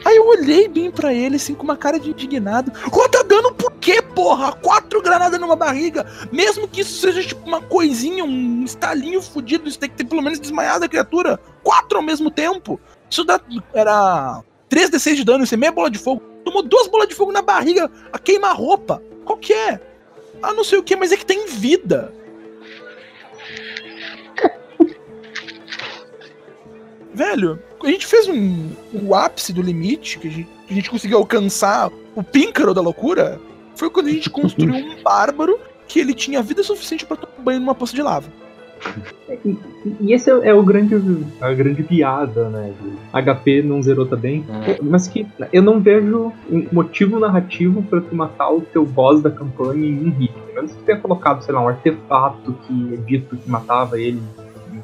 [0.05, 2.71] Aí eu olhei bem para ele, assim, com uma cara de indignado.
[2.91, 4.51] Roda dano por quê, porra?
[4.51, 6.05] Quatro granadas numa barriga.
[6.31, 10.21] Mesmo que isso seja tipo uma coisinha, um estalinho fudido, isso tem que ter pelo
[10.21, 11.39] menos desmaiado a criatura.
[11.63, 12.79] Quatro ao mesmo tempo.
[13.09, 13.39] Isso dá,
[13.73, 16.21] era 3d6 de dano, isso é meia bola de fogo.
[16.43, 19.01] Tomou duas bolas de fogo na barriga, a queima-roupa.
[19.23, 19.79] Qual que é?
[20.41, 22.13] Ah, não sei o que, mas é que tem vida.
[27.13, 30.89] Velho, a gente fez um, o ápice do limite, que a gente, que a gente
[30.89, 33.39] conseguiu alcançar o píncaro da loucura,
[33.75, 37.59] foi quando a gente construiu um bárbaro que ele tinha vida suficiente para tomar banho
[37.59, 38.27] numa poça de lava.
[39.45, 39.57] E,
[40.01, 40.95] e esse é, é, o grande,
[41.39, 42.73] a grande piada, né?
[43.13, 44.77] HP não zerou também, é.
[44.81, 49.31] mas que eu não vejo um motivo narrativo para tu matar o teu boss da
[49.31, 50.33] campanha em um hit.
[50.51, 53.99] A menos que tu tenha colocado, sei lá, um artefato que é dito que matava
[53.99, 54.21] ele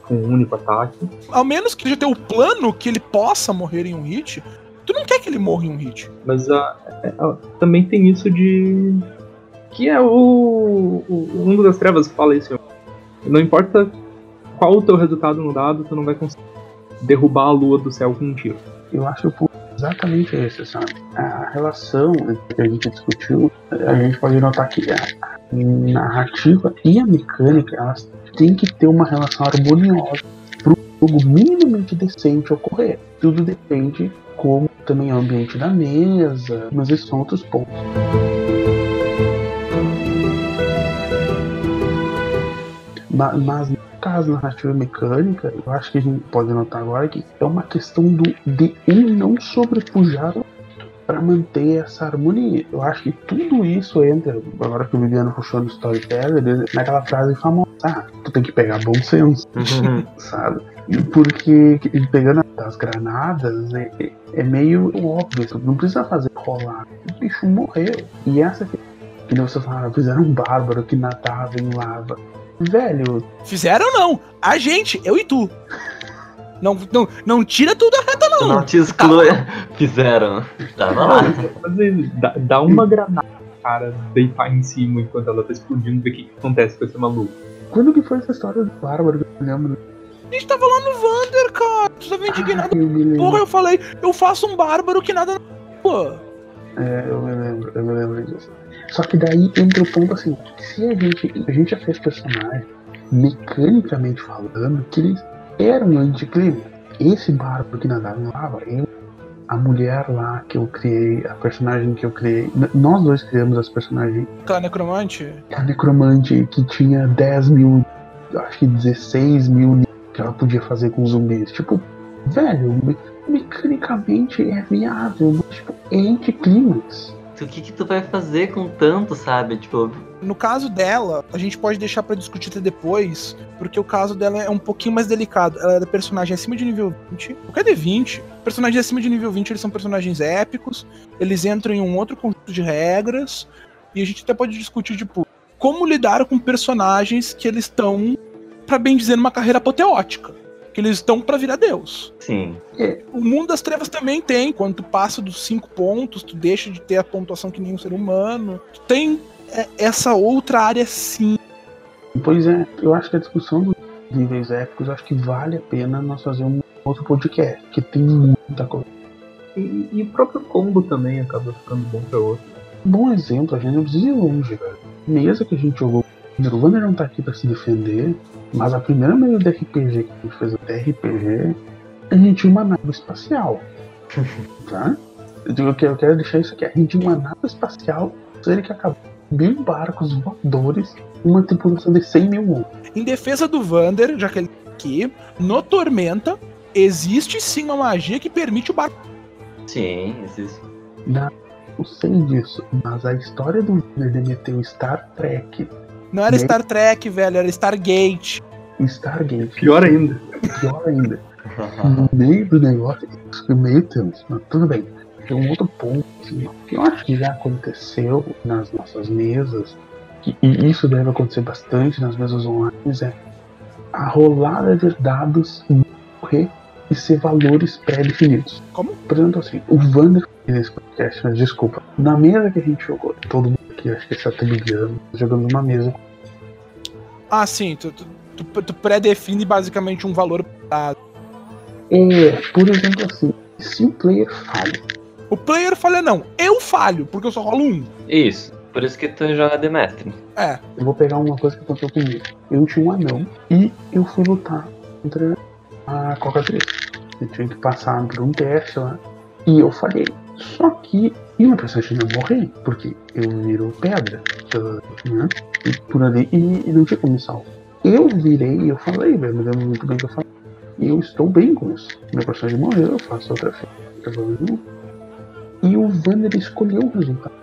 [0.09, 0.97] com um único ataque.
[1.29, 4.43] Ao menos que já tenha o plano que ele possa morrer em um hit,
[4.85, 6.11] tu não quer que ele morra em um hit.
[6.25, 6.55] Mas uh,
[7.21, 8.95] uh, também tem isso de.
[9.71, 12.59] Que é o, o, mundo das trevas que fala isso.
[13.23, 13.89] Não importa
[14.57, 16.43] qual o teu resultado no dado, tu não vai conseguir
[17.03, 18.57] derrubar a lua do céu com um tiro.
[18.91, 19.45] Eu acho que
[19.75, 20.93] exatamente esse, sabe?
[21.15, 24.97] A relação que a gente discutiu, a gente pode notar que a
[25.51, 30.23] narrativa e a mecânica, elas tem que ter uma relação harmoniosa
[30.63, 32.99] para o jogo minimamente decente ocorrer.
[33.19, 37.73] Tudo depende como também é o ambiente da mesa, mas esses são outros pontos.
[43.09, 47.45] Mas, mas caso narrativa mecânica, eu acho que a gente pode notar agora que é
[47.45, 50.33] uma questão do, de um não sobrepujar
[51.09, 52.63] para manter essa harmonia.
[52.71, 57.33] Eu acho que tudo isso entra, agora que o Viviano puxou no storyteller, naquela frase
[57.33, 60.05] famosa, ah, tu tem que pegar bom senso, uhum.
[60.19, 60.61] sabe?
[61.11, 61.79] Porque
[62.11, 66.85] pegando as granadas é, é, meio óbvio, tu não precisa fazer rolar.
[67.09, 67.95] O bicho morreu.
[68.27, 68.79] E essa que,
[69.29, 72.17] que você fala, fizeram um bárbaro que nadava em lava.
[72.59, 73.23] Velho.
[73.45, 74.19] Fizeram não.
[74.39, 75.49] A gente, eu e tu.
[76.61, 78.47] Não, não, não tira tudo a reta, não.
[78.47, 79.27] Não te exclui.
[79.75, 80.45] Fizeram.
[80.75, 81.21] Tava lá.
[82.19, 86.23] Dá, dá uma granada cara deitar em cima enquanto ela tá explodindo, ver o que,
[86.23, 87.31] que acontece com esse maluco.
[87.71, 89.25] Quando que foi essa história do Bárbaro?
[89.39, 89.77] Eu lembro.
[90.29, 91.89] A gente tava lá no Vander, cara.
[91.99, 92.69] Tu tava indignado.
[92.73, 95.39] Ah, eu Porra, eu falei, eu faço um bárbaro que nada.
[95.83, 96.13] Pô.
[96.77, 98.49] É, eu me lembro, eu me lembro disso.
[98.89, 101.45] Só que daí entra o ponto assim, se a gente.
[101.47, 102.65] A gente já fez personagem,
[103.11, 105.23] mecanicamente falando, que eles
[105.59, 106.61] era um anticlímax.
[106.99, 108.87] Esse barco que nadava em lava, eu,
[109.47, 113.69] a mulher lá que eu criei, a personagem que eu criei, nós dois criamos as
[113.69, 114.27] personagens.
[114.43, 115.33] Aquela necromante?
[115.53, 117.85] A necromante que tinha 10 mil,
[118.35, 119.81] acho que 16 mil
[120.13, 121.51] que ela podia fazer com zumbis.
[121.51, 121.81] Tipo,
[122.27, 122.79] velho,
[123.27, 129.15] mecanicamente é viável, mas tipo, é anticlímax o que, que tu vai fazer com tanto,
[129.15, 129.57] sabe?
[129.57, 129.91] Tipo.
[130.21, 134.41] No caso dela, a gente pode deixar para discutir até depois, porque o caso dela
[134.41, 135.59] é um pouquinho mais delicado.
[135.59, 137.35] Ela é personagem acima de nível 20.
[137.53, 138.21] Cadê 20?
[138.43, 140.85] Personagens acima de nível 20 eles são personagens épicos,
[141.19, 143.47] eles entram em um outro conjunto de regras,
[143.93, 145.25] e a gente até pode discutir, tipo,
[145.57, 148.17] como lidar com personagens que eles estão,
[148.65, 150.38] para bem dizer, numa carreira apoteótica
[150.73, 152.13] que eles estão para virar Deus.
[152.19, 152.55] Sim.
[152.77, 154.51] É, o mundo das trevas também tem.
[154.53, 157.77] Quando tu passa dos cinco pontos, tu deixa de ter a pontuação que nem um
[157.77, 158.59] ser humano.
[158.73, 159.19] Tu tem
[159.51, 161.37] é, essa outra área sim.
[162.23, 163.75] Pois é, eu acho que a discussão dos
[164.11, 168.65] níveis épicos, acho que vale a pena nós fazer um outro podcast, que tem muita
[168.65, 168.87] coisa.
[169.55, 172.45] E, e o próprio combo também acaba ficando bom pra outro.
[172.85, 174.77] Um bom exemplo, a gente não precisa ir longe, velho.
[175.07, 176.03] Mesa que a gente jogou
[176.47, 178.15] o Wander não tá aqui pra se defender,
[178.53, 181.55] mas a primeira mesa de RPG que a gente fez até RPG,
[182.11, 183.61] a gente tinha uma nave espacial.
[184.69, 184.95] tá?
[185.45, 186.65] Eu quero, eu quero deixar isso aqui.
[186.65, 188.13] A gente tinha uma nave espacial,
[188.45, 188.97] ele que acabou
[189.31, 192.91] mil barcos voadores, uma tripulação de 100 mil homens.
[192.95, 196.39] Em defesa do Vander, já que ele tá aqui, no Tormenta,
[196.73, 198.97] existe sim uma magia que permite o barco.
[199.67, 200.59] Sim, existe.
[201.05, 201.29] Não,
[201.77, 205.67] eu sei disso, mas a história do Vander de meter o Star Trek
[206.11, 208.41] Não era Star Trek, velho, era Stargate.
[208.79, 209.59] Stargate.
[209.59, 210.19] Pior ainda.
[210.59, 211.19] Pior ainda.
[211.83, 213.07] no meio do negócio,
[213.47, 214.85] no meio temos, mas tudo bem.
[215.27, 219.77] Tem um outro ponto, assim, que eu acho que já aconteceu nas nossas mesas,
[220.21, 223.13] que, e isso deve acontecer bastante nas mesas online, é
[223.93, 226.49] a rolada de dados morrer
[226.89, 228.63] e ser valores pré-definidos.
[228.73, 228.95] Como?
[228.95, 233.15] Por exemplo, assim, o Wander nesse podcast, mas desculpa, na mesa que a gente jogou,
[233.27, 235.93] todo mundo aqui, acho que está televiando, jogando numa mesa.
[237.29, 240.97] Ah, sim, tu, tu, tu, tu pré-define basicamente um valor dado.
[241.91, 244.81] É, por exemplo, assim, se o player falha,
[245.29, 247.83] O player falha não, eu falho, porque eu só rolo um.
[248.07, 248.51] Isso.
[248.71, 250.13] Por isso que tu joga de mestre.
[250.35, 252.23] É, eu vou pegar uma coisa que aconteceu comigo.
[252.51, 254.67] Eu tinha um anão e eu fui lutar
[255.01, 255.35] contra
[255.87, 256.63] a Coca 3.
[257.19, 258.97] Eu tinha que passar por um teste lá
[259.47, 260.05] e eu falhei.
[260.39, 264.21] Só que e uma personagem ia morrer, porque eu viro pedra,
[264.53, 264.73] eu,
[265.13, 265.27] né?
[265.65, 267.45] E por ali, e, e não tinha como me salvar.
[267.83, 270.29] Eu virei e eu falei, velho, me lembro muito bem que eu falei.
[270.79, 271.99] E eu estou bem com isso.
[272.13, 273.75] Meu personagem morreu, eu faço outra feita.
[275.61, 277.33] E o Vander escolheu o resultado.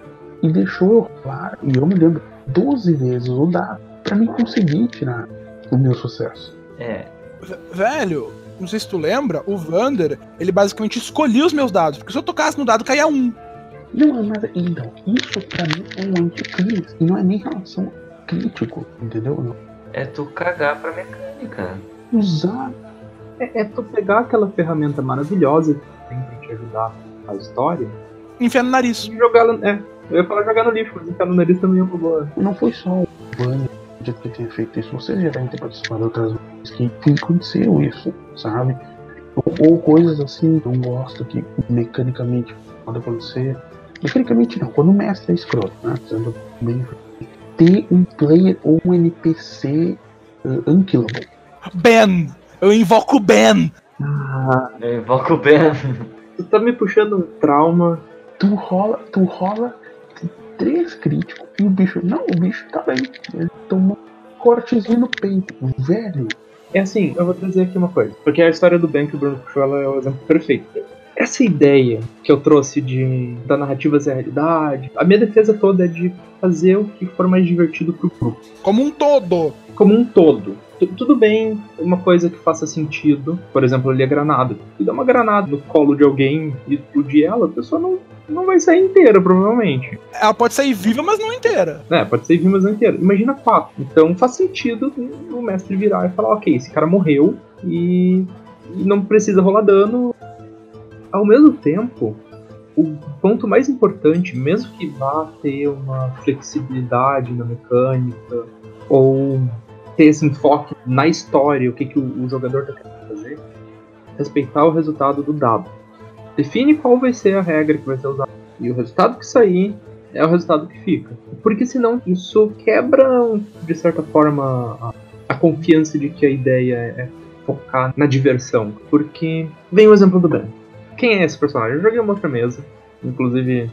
[0.43, 4.87] E deixou eu rolar, e eu me lembro, 12 vezes o dado pra mim conseguir
[4.89, 5.29] tirar
[5.71, 6.55] o meu sucesso.
[6.79, 7.07] É.
[7.43, 11.99] V- velho, não sei se tu lembra, o Vander, ele basicamente escolhia os meus dados,
[11.99, 13.33] porque se eu tocasse no dado, caía um.
[13.95, 16.97] Não, mas então, isso pra mim é um anticlímax.
[17.01, 17.91] E não é nem relação
[18.27, 19.55] crítico, entendeu?
[19.93, 21.79] É tu cagar pra mecânica.
[22.13, 22.71] Usar
[23.41, 26.93] É, é tu pegar aquela ferramenta maravilhosa que tem pra te ajudar
[27.29, 27.89] a história
[28.41, 29.09] Enfiar no nariz.
[29.11, 29.65] e jogar no.
[29.65, 32.29] É, eu ia falar jogar no lixo, mas enfiar no nariz também é uma boa.
[32.37, 33.09] Não foi só o
[34.13, 34.93] Bunny que tenha feito isso.
[34.93, 38.77] Vocês já devem ter participado outras vezes que, que aconteceu isso, sabe?
[39.37, 43.57] Ou, ou coisas assim que eu não gosto que mecanicamente pode acontecer.
[44.03, 45.95] Mecanicamente não, quando o mestre é escroto, né?
[46.09, 46.87] Sendo bem
[47.57, 49.97] ter um player ou um NPC
[50.45, 51.27] uh, unkillable.
[51.75, 52.29] Ben!
[52.61, 53.73] Eu invoco o Ben!
[54.01, 55.73] Ah, Eu invoco o Ben.
[56.37, 57.99] tu tá me puxando um trauma.
[58.39, 59.75] Tu rola, tu rola
[60.59, 62.01] três críticos e o bicho.
[62.05, 63.03] Não, o bicho tá bem.
[63.35, 63.99] Ele tomou
[64.39, 65.55] cortezinho no peito.
[65.79, 66.29] Velho.
[66.75, 68.15] É assim, eu vou trazer aqui uma coisa.
[68.25, 70.67] Porque a história do Ben que o Bruno puxou ela é o exemplo perfeito.
[71.17, 75.89] Essa ideia que eu trouxe de da narrativa ser realidade, a minha defesa toda é
[75.89, 78.41] de fazer o que for mais divertido pro grupo.
[78.63, 79.53] Como um todo.
[79.75, 80.57] Como um todo.
[80.79, 84.57] Tu- Tudo bem, uma coisa que faça sentido, por exemplo, ali a granada.
[84.77, 87.99] Tu dá uma granada no colo de alguém e explodir ela, a pessoa não,
[88.29, 89.99] não vai sair inteira, provavelmente.
[90.21, 91.81] Ela pode sair viva, mas não inteira.
[91.91, 92.95] É, pode ser vimas inteira.
[93.01, 93.73] Imagina quatro.
[93.79, 94.93] Então faz sentido
[95.33, 98.23] o mestre virar e falar, ok, esse cara morreu e,
[98.77, 100.15] e não precisa rolar dano.
[101.13, 102.17] Ao mesmo tempo,
[102.77, 108.45] o ponto mais importante, mesmo que vá ter uma flexibilidade na mecânica,
[108.89, 109.41] ou
[109.97, 113.39] ter esse enfoque na história, o que, que o, o jogador está querendo fazer,
[114.19, 115.71] respeitar o resultado do dado.
[116.37, 118.31] Define qual vai ser a regra que vai ser usada.
[118.61, 119.75] E o resultado que sair
[120.13, 121.17] é o resultado que fica.
[121.43, 124.95] Porque senão isso quebra, de certa forma, a,
[125.31, 127.09] a confiança de que a ideia é
[127.47, 128.73] focar na diversão.
[128.91, 130.45] Porque vem o exemplo do Ben.
[130.97, 131.77] Quem é esse personagem?
[131.77, 132.65] Eu joguei uma outra mesa,
[133.05, 133.71] inclusive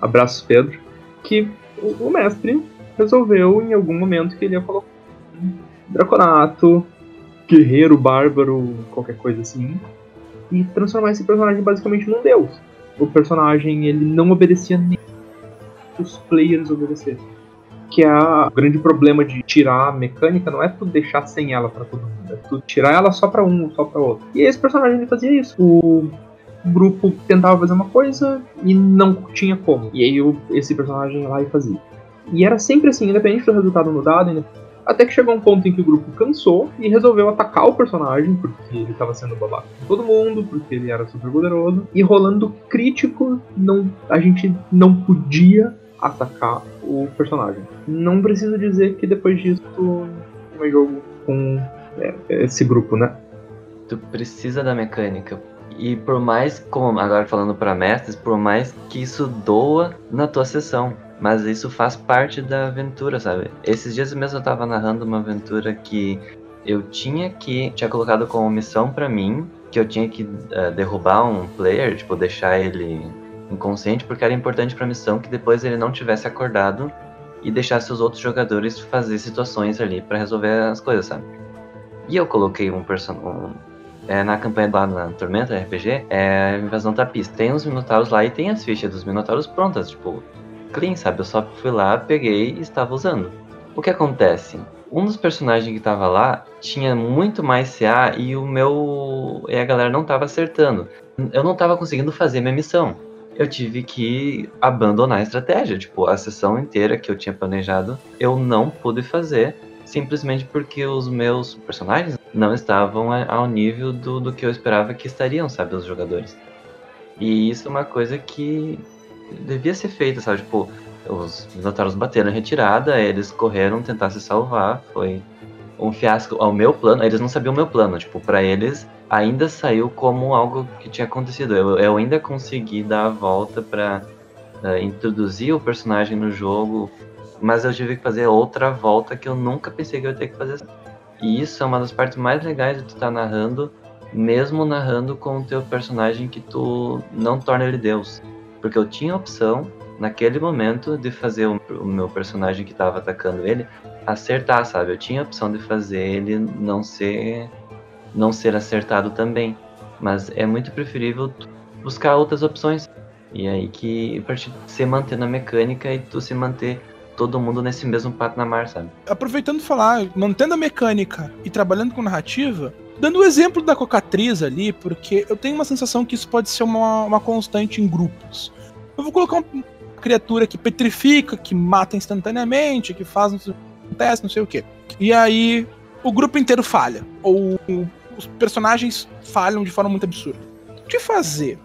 [0.00, 0.78] abraços Pedro,
[1.22, 1.48] que
[1.82, 2.62] o, mestre
[2.96, 4.86] resolveu em algum momento que ele ia colocar
[5.34, 5.52] um
[5.88, 6.86] draconato,
[7.48, 9.78] guerreiro, bárbaro, qualquer coisa assim,
[10.52, 12.50] e transformar esse personagem basicamente num deus.
[12.98, 14.98] O personagem ele não obedecia nem
[15.98, 17.28] os players obedecessem.
[17.90, 21.68] Que é o grande problema de tirar a mecânica não é tu deixar sem ela
[21.68, 24.26] pra todo mundo, é tu tirar ela só pra um, só pra outro.
[24.32, 25.60] E esse personagem ele fazia isso.
[25.60, 26.08] O
[26.64, 29.90] grupo tentava fazer uma coisa e não tinha como.
[29.92, 31.78] E aí o- esse personagem ia lá e fazia.
[32.32, 35.66] E era sempre assim, independente do resultado no dado, independente até que chegou um ponto
[35.68, 39.66] em que o grupo cansou e resolveu atacar o personagem, porque ele estava sendo babaca
[39.78, 41.86] com todo mundo, porque ele era super poderoso.
[41.94, 47.62] E rolando crítico, não, a gente não podia atacar o personagem.
[47.86, 49.62] Não preciso dizer que depois disso
[50.60, 51.60] é jogo com
[51.98, 53.14] é, esse grupo, né?
[53.88, 55.40] Tu precisa da mecânica.
[55.80, 60.44] E por mais, como agora falando pra mestres, por mais que isso doa na tua
[60.44, 60.94] sessão.
[61.18, 63.50] Mas isso faz parte da aventura, sabe?
[63.64, 66.20] Esses dias mesmo eu tava narrando uma aventura que
[66.66, 67.70] eu tinha que.
[67.70, 72.14] Tinha colocado como missão pra mim que eu tinha que eh, derrubar um player, tipo,
[72.14, 73.10] deixar ele
[73.50, 76.92] inconsciente, porque era importante pra missão que depois ele não tivesse acordado
[77.42, 81.24] e deixasse os outros jogadores fazer situações ali pra resolver as coisas, sabe?
[82.06, 83.69] E eu coloquei um personagem.
[84.10, 87.32] É, na campanha lá na Tormenta RPG, é Invasão Tapista.
[87.36, 90.20] Tem os Minotauros lá e tem as fichas dos Minotauros prontas, tipo,
[90.72, 91.20] clean, sabe?
[91.20, 93.30] Eu só fui lá, peguei e estava usando.
[93.76, 94.58] O que acontece?
[94.90, 99.44] Um dos personagens que tava lá tinha muito mais CA e o meu.
[99.48, 100.88] e a galera não tava acertando.
[101.32, 102.96] Eu não tava conseguindo fazer minha missão.
[103.36, 105.78] Eu tive que abandonar a estratégia.
[105.78, 109.54] Tipo, a sessão inteira que eu tinha planejado, eu não pude fazer
[109.90, 115.06] simplesmente porque os meus personagens não estavam ao nível do, do que eu esperava que
[115.06, 116.36] estariam, sabe, os jogadores.
[117.18, 118.78] E isso é uma coisa que
[119.40, 120.38] devia ser feita, sabe?
[120.38, 120.68] Tipo,
[121.08, 125.20] os Minotauros bateram em retirada, eles correram tentar se salvar, foi
[125.78, 127.02] um fiasco ao meu plano.
[127.02, 131.06] Eles não sabiam o meu plano, tipo, para eles ainda saiu como algo que tinha
[131.06, 131.56] acontecido.
[131.56, 134.02] Eu, eu ainda consegui dar a volta para
[134.62, 136.88] uh, eh, introduzir o personagem no jogo,
[137.40, 140.28] mas eu tive que fazer outra volta que eu nunca pensei que eu ia ter
[140.28, 140.60] que fazer.
[141.22, 143.72] E isso é uma das partes mais legais de tu estar tá narrando,
[144.12, 148.22] mesmo narrando com o teu personagem que tu não torna ele Deus.
[148.60, 152.98] Porque eu tinha a opção, naquele momento, de fazer o, o meu personagem que estava
[152.98, 153.66] atacando ele
[154.06, 154.92] acertar, sabe?
[154.92, 157.48] Eu tinha a opção de fazer ele não ser
[158.14, 159.56] não ser acertado também.
[160.00, 161.32] Mas é muito preferível
[161.82, 162.88] buscar outras opções.
[163.32, 166.80] E aí que a partir de manter na mecânica e tu se manter
[167.20, 168.88] todo mundo nesse mesmo patamar, sabe?
[169.06, 174.72] Aproveitando falar, mantendo a mecânica e trabalhando com narrativa, dando o exemplo da cocatriz ali,
[174.72, 178.50] porque eu tenho uma sensação que isso pode ser uma, uma constante em grupos.
[178.96, 179.64] Eu vou colocar uma
[180.00, 184.64] criatura que petrifica, que mata instantaneamente, que faz um teste, não sei o quê.
[184.98, 185.66] E aí
[186.02, 187.04] o grupo inteiro falha.
[187.22, 187.60] Ou
[188.16, 190.40] os personagens falham de forma muito absurda.
[190.70, 191.58] O que fazer?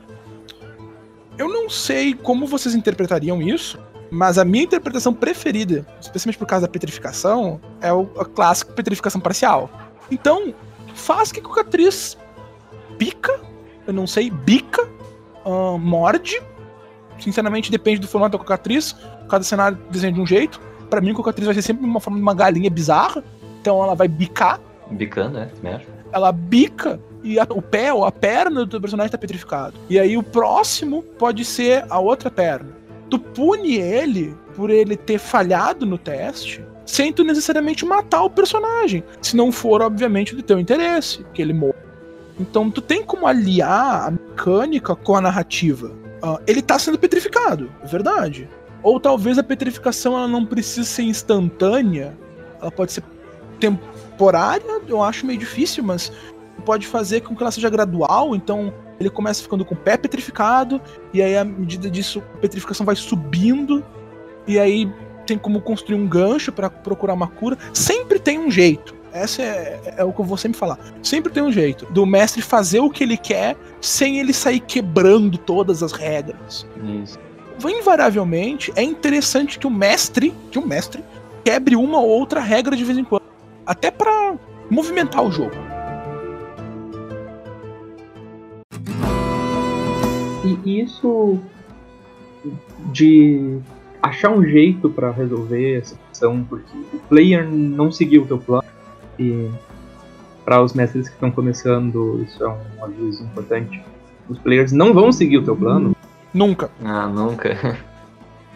[1.38, 3.80] Eu não sei como vocês interpretariam isso,
[4.12, 9.20] mas a minha interpretação preferida, especialmente por causa da petrificação, é o a clássico petrificação
[9.20, 9.70] parcial.
[10.10, 10.54] Então,
[10.94, 12.18] faz que a atriz
[12.98, 13.40] pica,
[13.88, 14.88] eu não sei, bica,
[15.46, 16.42] uh, morde.
[17.20, 18.96] Sinceramente, depende do formato da cocatriz.
[19.30, 20.60] Cada cenário desenha de um jeito.
[20.90, 23.24] Para mim, a cocatriz vai ser sempre uma forma de uma galinha bizarra.
[23.62, 24.60] Então ela vai bicar.
[24.92, 25.88] Bicando, é, mesmo.
[26.12, 29.76] Ela bica e a, o pé ou a perna do personagem tá petrificado.
[29.90, 35.18] E aí o próximo pode ser a outra perna tu pune ele por ele ter
[35.18, 40.60] falhado no teste, sem tu necessariamente matar o personagem, se não for, obviamente, do teu
[40.60, 41.76] interesse, que ele morra.
[42.40, 45.88] Então tu tem como aliar a mecânica com a narrativa.
[46.24, 48.50] Uh, ele tá sendo petrificado, é verdade.
[48.84, 52.18] Ou talvez a petrificação ela não precise ser instantânea,
[52.62, 53.04] ela pode ser
[53.60, 56.12] temporária, eu acho meio difícil, mas
[56.66, 60.82] pode fazer com que ela seja gradual, então ele começa ficando com o pé petrificado,
[61.14, 63.84] e aí, à medida disso, a petrificação vai subindo,
[64.48, 64.92] e aí
[65.26, 67.58] tem como construir um gancho para procurar uma cura.
[67.74, 68.96] Sempre tem um jeito.
[69.12, 70.78] Essa é, é, o que eu vou sempre falar.
[71.02, 75.38] Sempre tem um jeito do mestre fazer o que ele quer sem ele sair quebrando
[75.38, 76.68] todas as regras.
[77.02, 77.18] Isso.
[77.66, 81.04] Invariavelmente, é interessante que o mestre, que o mestre,
[81.44, 83.24] quebre uma ou outra regra de vez em quando.
[83.66, 84.36] Até para
[84.70, 85.56] movimentar o jogo.
[90.46, 91.40] E isso
[92.92, 93.58] de
[94.02, 98.64] achar um jeito para resolver essa questão, porque o player não seguiu o teu plano
[99.18, 99.50] e
[100.44, 103.84] para os mestres que estão começando, isso é um aviso importante.
[104.30, 105.96] Os players não vão seguir o teu plano.
[106.32, 106.70] Nunca.
[106.84, 107.80] Ah, nunca.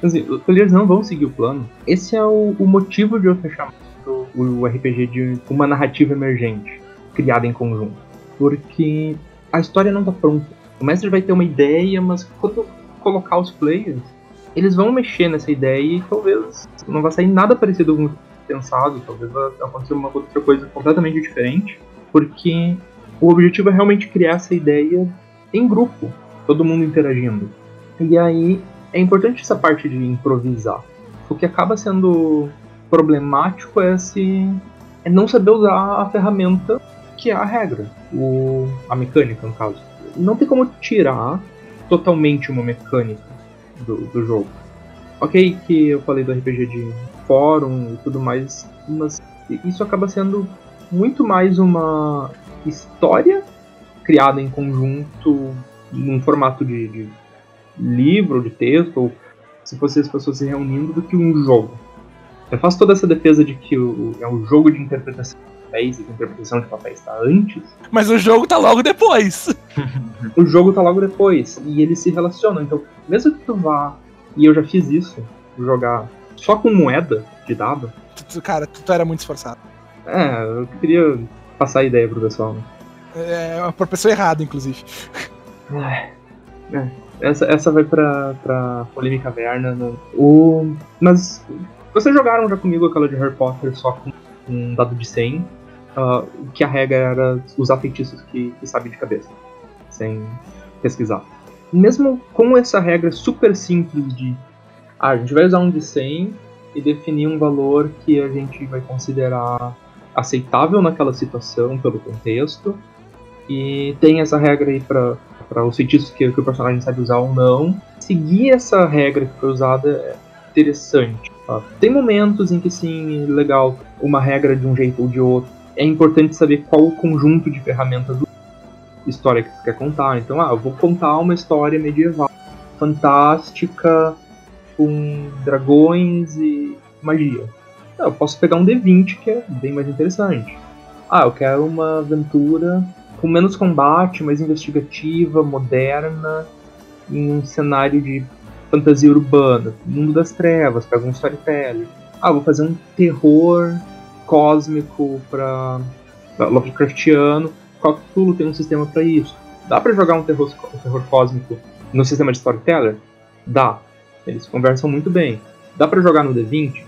[0.01, 1.67] Assim, os players não vão seguir o plano.
[1.87, 3.73] Esse é o, o motivo de eu ter chamado
[4.35, 6.79] o RPG de uma narrativa emergente,
[7.13, 7.97] criada em conjunto.
[8.37, 9.15] Porque
[9.51, 10.45] a história não está pronta.
[10.79, 12.65] O mestre vai ter uma ideia, mas quando
[13.01, 14.01] colocar os players,
[14.55, 18.11] eles vão mexer nessa ideia e talvez não vai sair nada parecido com o
[18.47, 21.79] pensado, talvez vai acontecer uma outra coisa completamente diferente,
[22.11, 22.75] porque
[23.19, 25.07] o objetivo é realmente criar essa ideia
[25.53, 26.11] em grupo,
[26.47, 27.49] todo mundo interagindo.
[27.99, 28.61] E aí
[28.93, 30.81] é importante essa parte de improvisar.
[31.29, 32.49] O que acaba sendo
[32.89, 34.49] problemático é se
[35.03, 36.81] é não saber usar a ferramenta
[37.17, 41.41] que é a regra, o, a mecânica no caso não tem como tirar
[41.87, 43.23] totalmente uma mecânica
[43.85, 44.47] do, do jogo.
[45.19, 46.93] Ok que eu falei do RPG de
[47.27, 49.21] fórum e tudo mais, mas
[49.65, 50.47] isso acaba sendo
[50.91, 52.31] muito mais uma
[52.65, 53.43] história
[54.03, 55.53] criada em conjunto
[55.91, 57.09] num formato de, de
[57.77, 59.11] livro, de texto, ou
[59.63, 61.77] se fosse as pessoas se reunindo, do que um jogo.
[62.51, 65.39] Eu faço toda essa defesa de que o, é um jogo de interpretação
[65.69, 67.63] papéis e que a interpretação de papéis está antes.
[67.91, 69.55] Mas o jogo tá logo depois.
[70.35, 71.61] o jogo tá logo depois.
[71.65, 72.63] E eles se relacionam.
[72.63, 73.95] Então, mesmo que tu vá.
[74.35, 75.23] E eu já fiz isso,
[75.57, 77.91] jogar só com moeda de dado.
[78.43, 79.59] Cara, tu, tu era muito esforçado.
[80.05, 81.19] É, eu queria
[81.57, 82.53] passar a ideia pro pessoal.
[82.53, 82.61] Né?
[83.15, 84.83] É, pra pessoa errada, inclusive.
[85.71, 86.11] É,
[86.73, 86.89] é,
[87.21, 89.73] essa, essa vai pra, pra polêmica verna.
[89.73, 89.93] Né?
[90.13, 91.43] O, mas
[91.93, 94.11] Vocês jogaram já comigo aquela de Harry Potter só com
[94.47, 95.45] um dado de 100,
[95.99, 99.29] uh, que a regra era usar feitiços que, que de cabeça,
[99.89, 100.23] sem
[100.81, 101.23] pesquisar.
[101.71, 104.35] Mesmo com essa regra super simples de
[104.99, 106.33] ah, a gente vai usar um de 100
[106.75, 109.75] e definir um valor que a gente vai considerar
[110.15, 112.77] aceitável naquela situação pelo contexto,
[113.49, 117.33] e tem essa regra aí para os feitiços que, que, o personagem sabe usar ou
[117.33, 117.75] não.
[117.99, 120.15] Seguir essa regra que foi usada é
[120.51, 121.31] interessante.
[121.47, 121.61] Tá?
[121.79, 125.49] Tem momentos em que sim, é legal, uma regra de um jeito ou de outro.
[125.75, 128.27] É importante saber qual o conjunto de ferramentas do
[129.07, 130.17] história que você quer contar.
[130.17, 132.29] Então, ah, eu vou contar uma história medieval,
[132.77, 134.13] fantástica,
[134.77, 137.43] com dragões e magia.
[137.97, 140.57] Ah, eu posso pegar um D20 que é bem mais interessante.
[141.09, 142.83] Ah, eu quero uma aventura
[143.19, 146.45] com menos combate, mais investigativa, moderna,
[147.11, 148.23] em um cenário de
[148.71, 151.87] fantasia urbana, mundo das trevas, pega um storytelling.
[152.21, 153.73] Ah, vou fazer um terror
[154.29, 155.81] cósmico para
[156.37, 157.51] Lovecraftiano.
[157.81, 159.35] Cthulhu tem um sistema para isso?
[159.67, 161.57] Dá para jogar um terror, um terror cósmico
[161.91, 162.97] no sistema de storyteller?
[163.45, 163.79] Dá.
[164.27, 165.41] Eles conversam muito bem.
[165.75, 166.83] Dá para jogar no D20?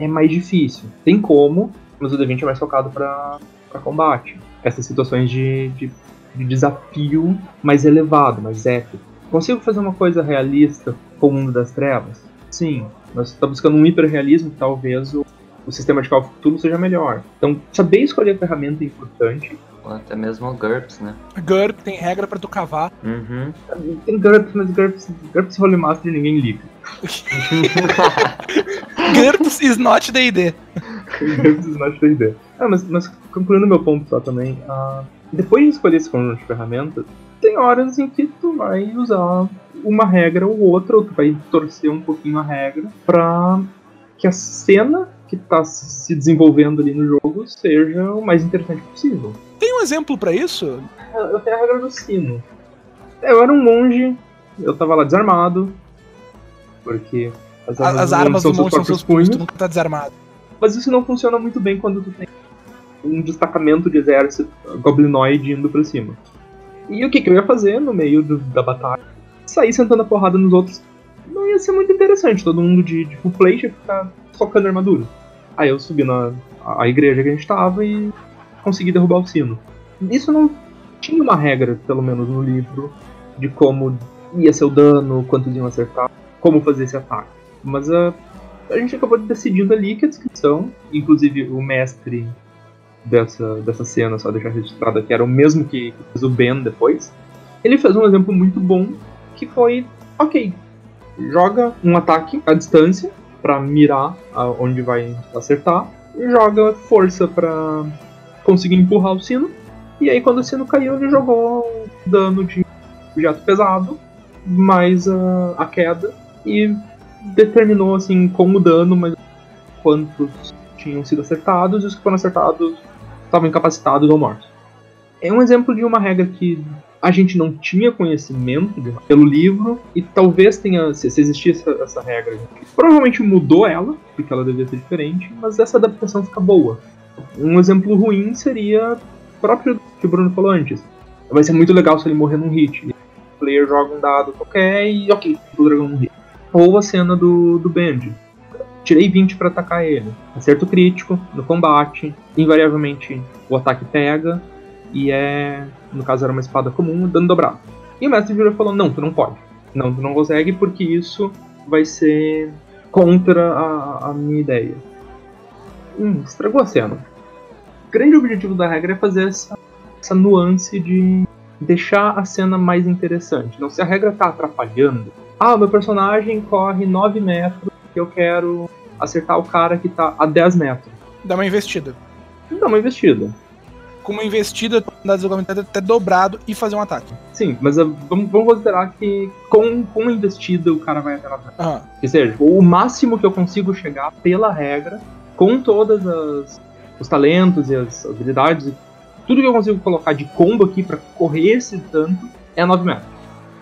[0.00, 0.88] É mais difícil.
[1.04, 3.38] Tem como, mas o D20 é mais focado para
[3.84, 5.90] combate essas situações de, de,
[6.34, 9.04] de desafio mais elevado, mais épico.
[9.30, 12.24] Consigo fazer uma coisa realista com o mundo das trevas?
[12.50, 12.84] Sim,
[13.14, 15.24] mas está buscando um hiperrealismo, talvez o,
[15.70, 17.22] o sistema de cálculo seja melhor.
[17.38, 19.58] Então, saber escolher a ferramenta é importante.
[19.82, 21.14] Ou até mesmo o GURPS, né?
[21.38, 22.92] GURPS tem regra para tu cavar.
[23.02, 23.52] Uhum.
[24.04, 26.60] Tem GURPS, mas GURPS, GURPS Holy Master ninguém liga.
[29.14, 30.54] GURPS is not the idea.
[31.18, 32.36] GURPS is not the idea.
[32.58, 36.46] Ah, mas, mas concluindo meu ponto só também, uh, depois de escolher esse conjunto de
[36.46, 37.06] ferramentas,
[37.40, 39.48] tem horas em que tu vai usar
[39.82, 43.60] uma regra ou outra, ou tu vai torcer um pouquinho a regra para
[44.18, 49.32] que a cena que está se desenvolvendo ali no jogo seja o mais interessante possível.
[49.60, 50.82] Tem um exemplo para isso?
[51.14, 52.42] Eu tenho a regra do sino.
[53.22, 54.16] Eu era um monge,
[54.58, 55.72] eu tava lá desarmado,
[56.82, 57.30] porque
[57.64, 60.12] as armas, as armas do monge são seus punhos, tu nunca tá desarmado.
[60.60, 62.26] Mas isso não funciona muito bem quando tu tem
[63.04, 64.50] um destacamento de exército
[64.80, 66.14] goblinoide indo pra cima.
[66.88, 69.02] E o que, que eu ia fazer no meio do, da batalha?
[69.46, 70.82] Sair sentando a porrada nos outros.
[71.28, 75.04] Não ia ser muito interessante, todo mundo de, de full plate ia ficar socando armadura.
[75.60, 76.32] Aí eu subi na
[76.64, 78.10] a, igreja que a gente tava e
[78.64, 79.58] consegui derrubar o sino.
[80.10, 80.50] Isso não
[81.02, 82.90] tinha uma regra, pelo menos no livro,
[83.36, 83.98] de como
[84.38, 87.28] ia ser o dano, quantos iam acertar, como fazer esse ataque.
[87.62, 88.14] Mas a,
[88.70, 92.26] a gente acabou decidindo ali que a descrição, inclusive o mestre
[93.04, 97.12] dessa, dessa cena, só deixar registrado aqui, era o mesmo que fez o Ben depois.
[97.62, 98.94] Ele fez um exemplo muito bom
[99.36, 99.86] que foi:
[100.18, 100.54] ok,
[101.18, 103.12] joga um ataque à distância
[103.42, 104.16] para mirar
[104.58, 105.88] onde vai acertar,
[106.18, 107.84] joga força para
[108.44, 109.50] conseguir empurrar o sino.
[110.00, 112.64] E aí, quando o sino caiu, ele jogou dano de
[113.12, 113.98] objeto pesado
[114.46, 116.14] mais a, a queda
[116.46, 116.74] e
[117.34, 119.14] determinou assim como dano, mas
[119.82, 122.78] quantos tinham sido acertados e os que foram acertados
[123.24, 124.48] estavam incapacitados ou mortos.
[125.20, 126.64] É um exemplo de uma regra que
[127.00, 132.02] a gente não tinha conhecimento pelo livro e talvez tenha, se, se existisse essa, essa
[132.02, 132.38] regra,
[132.76, 136.78] provavelmente mudou ela, porque ela devia ser diferente, mas essa adaptação fica boa.
[137.38, 140.84] Um exemplo ruim seria o próprio que o Bruno falou antes.
[141.30, 142.86] Vai ser muito legal se ele morrer num hit.
[142.86, 146.12] O player joga um dado qualquer e ok, o dragão num hit.
[146.52, 148.00] Ou a cena do, do Band
[148.84, 150.12] tirei 20 para atacar ele.
[150.34, 154.42] Acerto crítico no combate, invariavelmente o ataque pega
[154.92, 157.58] e é, no caso era uma espada comum, dano dobrado.
[158.00, 159.36] E o mestre virou e falou: "Não, tu não pode.
[159.74, 161.30] Não, tu não consegue porque isso
[161.66, 162.52] vai ser
[162.90, 164.74] contra a, a minha ideia."
[165.98, 166.98] Hum, estragou a cena.
[167.88, 169.58] O grande objetivo da regra é fazer essa,
[170.00, 171.26] essa nuance de
[171.60, 173.54] deixar a cena mais interessante.
[173.56, 178.70] Então, se a regra tá atrapalhando, ah, meu personagem corre 9 metros que eu quero
[178.98, 180.92] acertar o cara que tá a 10 metros.
[181.24, 181.94] Dá uma investida.
[182.50, 183.30] Dá uma investida.
[184.02, 187.12] Com uma investida, dá deslogamento até dobrado e fazer um ataque.
[187.32, 191.28] Sim, mas uh, vamos, vamos, considerar que com, com uma investida o cara vai até
[191.28, 191.54] lá atrás.
[191.58, 191.88] Uhum.
[192.02, 195.00] Ou seja, o máximo que eu consigo chegar pela regra,
[195.36, 196.60] com todas as
[196.98, 198.74] os talentos e as habilidades,
[199.26, 203.06] tudo que eu consigo colocar de combo aqui para correr esse tanto é 9 metros.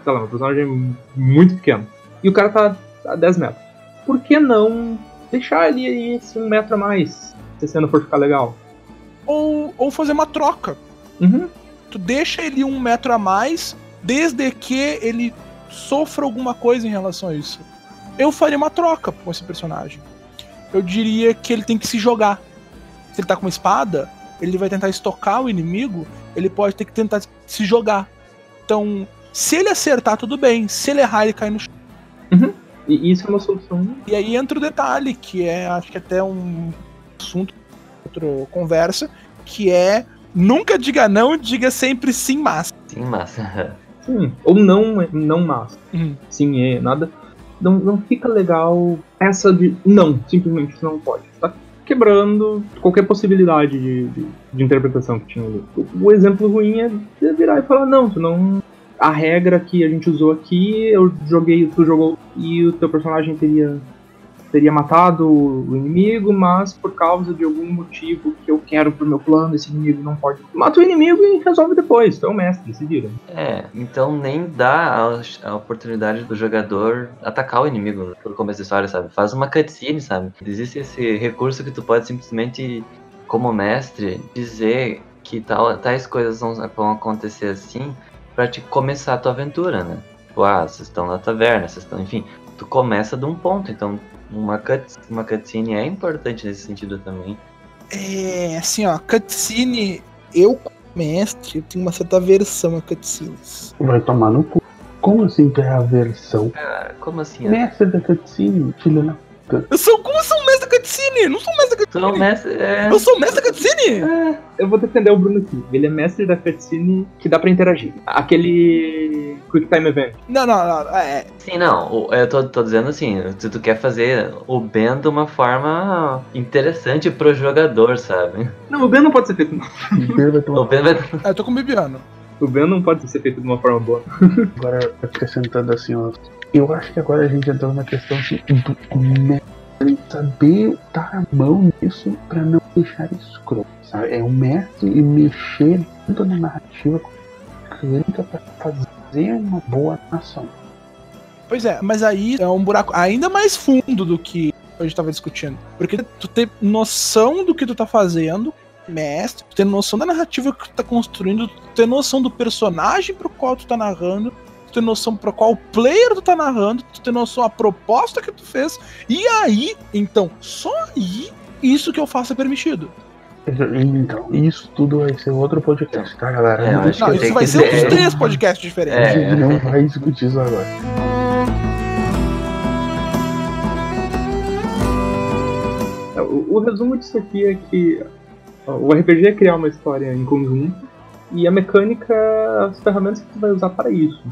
[0.03, 1.87] Sei lá, meu personagem é muito pequeno.
[2.21, 2.77] E o cara tá
[3.07, 3.69] a 10 metros
[4.09, 4.99] por que não
[5.31, 8.57] deixar ele esse um metro a mais, se a cena for ficar legal?
[9.29, 10.77] Ou, ou fazer uma troca.
[11.21, 11.49] Uhum.
[11.91, 15.35] Tu deixa ele um metro a mais, desde que ele
[15.71, 17.61] sofra alguma coisa em relação a isso.
[18.19, 20.01] Eu faria uma troca com esse personagem.
[20.73, 22.41] eu diria que ele tem que se jogar.
[23.13, 24.11] Se ele tá com uma espada,
[24.41, 28.09] ele vai tentar estocar o inimigo, ele pode ter que tentar se jogar.
[28.65, 30.69] Então, se ele acertar, tudo bem.
[30.69, 31.73] Se ele errar, ele cai no chão.
[32.33, 32.53] Uhum.
[32.87, 33.97] E isso é uma solução.
[34.07, 36.73] E aí entra o detalhe, que é, acho que até um
[37.21, 37.55] assunto,
[38.09, 39.11] outra conversa,
[39.45, 40.05] que é
[40.35, 42.73] nunca diga não, diga sempre sim, mas.
[42.87, 43.77] Sim, massa.
[44.03, 44.33] Sim.
[44.45, 45.79] Ou não, não mas.
[45.93, 46.17] Uhum.
[46.29, 47.11] Sim, é, nada.
[47.61, 51.25] Não, não fica legal essa de não, simplesmente não pode.
[51.41, 51.53] Tá
[51.85, 55.65] quebrando qualquer possibilidade de, de, de interpretação que tinha ali.
[55.77, 56.91] O, o exemplo ruim é
[57.33, 58.63] virar e falar, não, tu não.
[58.99, 63.37] A regra que a gente usou aqui, eu joguei, tu jogou e o teu personagem
[63.37, 63.79] teria
[64.51, 69.19] teria matado o inimigo, mas por causa de algum motivo que eu quero pro meu
[69.19, 70.43] plano, esse inimigo não pode.
[70.53, 72.19] Mata o inimigo e resolve depois.
[72.19, 73.11] Tu é o mestre, vira.
[73.29, 78.63] É, então nem dá a, a oportunidade do jogador atacar o inimigo no começo da
[78.63, 79.09] história, sabe?
[79.11, 80.33] Faz uma cutscene, sabe?
[80.45, 82.85] Existe esse recurso que tu pode simplesmente,
[83.27, 87.95] como mestre, dizer que tal, tais coisas vão, vão acontecer assim
[88.35, 89.99] para te começar a tua aventura, né?
[90.29, 92.25] Tipo, ah, vocês estão na taverna, vocês estão, enfim,
[92.57, 93.99] tu começa de um ponto, então
[94.31, 97.39] uma, cut, uma cutscene é importante nesse sentido também.
[97.91, 100.03] É, assim, ó, cutscene,
[100.35, 103.75] eu como mestre, eu tenho uma certa aversão a cutscenes.
[103.79, 104.63] Vai tomar no cu.
[105.01, 106.51] Como assim tu é a versão?
[106.51, 107.49] Cara, como assim?
[107.49, 109.28] Mestre da cutscene, filho da puta.
[109.71, 111.29] Eu sou, como eu sou um mestre da cutscene?
[111.29, 112.07] Não sou um mestre da é cutscene.
[112.07, 112.53] um mestre.
[112.53, 112.89] É...
[112.91, 114.03] Eu sou um mestre da cutscene?
[114.03, 115.65] É, eu vou defender o Bruno aqui.
[115.73, 117.93] Ele é mestre da cutscene que dá pra interagir.
[118.07, 120.15] Aquele Quick Time Event.
[120.29, 122.09] Não, não, não, é, Sim, não.
[122.13, 127.11] Eu tô, tô dizendo assim, se tu quer fazer o Ben de uma forma interessante
[127.11, 128.49] pro jogador, sabe?
[128.69, 129.55] Não, o Ben não pode ser feito.
[130.49, 130.93] O Ben vai.
[131.25, 132.01] é, eu tô com o Bibiano.
[132.41, 134.03] O Ben não pode ser feito de uma forma boa.
[134.59, 136.13] Agora, acrescentando assim, ó.
[136.53, 141.37] Eu acho que agora a gente entrou na questão assim, do mestre saber dar a
[141.37, 144.15] mão nisso pra não deixar escroto, sabe?
[144.15, 147.01] É o mestre e mexer tanto na narrativa
[147.71, 150.49] mecânica pra fazer uma boa ação.
[151.49, 155.11] Pois é, mas aí é um buraco ainda mais fundo do que a gente tava
[155.11, 155.59] discutindo.
[155.77, 158.53] Porque tu ter noção do que tu tá fazendo,
[158.87, 163.15] mestre, tu ter noção da narrativa que tu tá construindo, tu ter noção do personagem
[163.15, 164.33] pro qual tu tá narrando,
[164.69, 168.31] tu ter noção pro qual player tu tá narrando, tu ter noção da proposta que
[168.31, 171.31] tu fez, e aí, então, só aí,
[171.63, 172.91] isso que eu faço é permitido.
[173.47, 176.67] Então, isso tudo vai ser outro podcast, tá, galera?
[176.67, 179.09] É, Não, isso tem vai que ser uns três podcasts A diferentes.
[179.09, 179.13] É.
[179.31, 180.67] gente não vai discutir isso agora.
[186.15, 188.05] É, O, o resumo disso aqui é que
[188.67, 190.87] o RPG é criar uma história em conjunto
[191.33, 192.15] e a mecânica,
[192.71, 194.23] as ferramentas que tu vai usar para isso.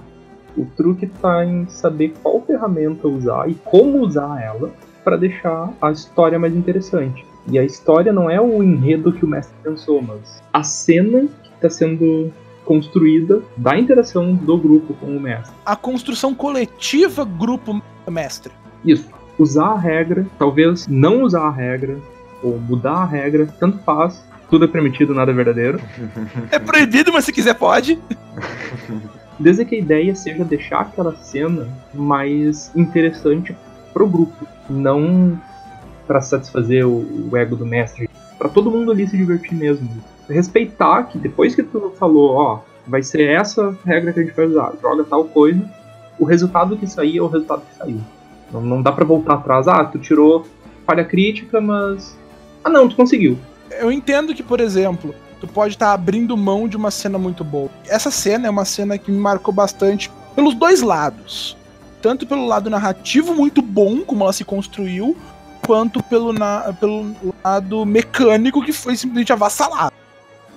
[0.57, 4.72] O truque tá em saber qual ferramenta usar e como usar ela
[5.04, 7.24] para deixar a história mais interessante.
[7.48, 11.50] E a história não é o enredo que o mestre pensou, mas a cena que
[11.54, 12.32] está sendo
[12.64, 15.54] construída da interação do grupo com o mestre.
[15.64, 17.80] A construção coletiva grupo
[18.11, 18.52] mestre.
[18.84, 19.09] Isso.
[19.38, 21.98] Usar a regra, talvez não usar a regra,
[22.42, 24.24] ou mudar a regra, tanto faz.
[24.50, 25.80] Tudo é permitido, nada é verdadeiro.
[26.50, 27.98] É proibido, mas se quiser pode.
[29.39, 33.57] Desde que a ideia seja deixar aquela cena mais interessante
[33.93, 35.41] pro grupo, não
[36.07, 38.09] para satisfazer o, o ego do mestre,
[38.39, 39.89] Pra todo mundo ali se divertir mesmo.
[40.28, 44.47] Respeitar que depois que tu falou, ó, vai ser essa regra que a gente vai
[44.47, 45.62] usar, joga tal coisa,
[46.18, 48.01] o resultado que sair é o resultado que saiu.
[48.53, 50.47] Não, não dá pra voltar atrás, ah, tu tirou
[50.87, 52.16] falha crítica, mas
[52.62, 53.39] ah não, tu conseguiu.
[53.70, 57.68] Eu entendo que, por exemplo, tu pode estar abrindo mão de uma cena muito boa.
[57.87, 61.57] Essa cena é uma cena que me marcou bastante pelos dois lados.
[62.03, 65.16] Tanto pelo lado narrativo muito bom, como ela se construiu,
[65.66, 67.14] quanto pelo, na- pelo
[67.45, 69.93] lado mecânico, que foi simplesmente avassalado.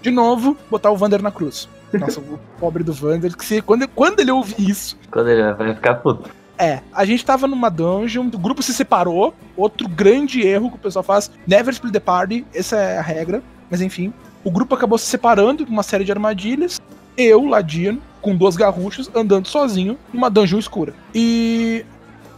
[0.02, 1.68] De novo, botar o Vander na cruz.
[1.94, 5.74] Nossa, o pobre do Vander, que se, quando, quando ele ouvir isso, Quando ele vai
[5.74, 6.30] ficar puto.
[6.58, 10.80] é, a gente tava numa dungeon, o grupo se separou, outro grande erro que o
[10.80, 14.14] pessoal faz, never split the party, essa é a regra, mas enfim,
[14.44, 16.80] o grupo acabou se separando com uma série de armadilhas,
[17.18, 20.94] eu, Ladino, com duas garruchas, andando sozinho numa dungeon escura.
[21.14, 21.86] E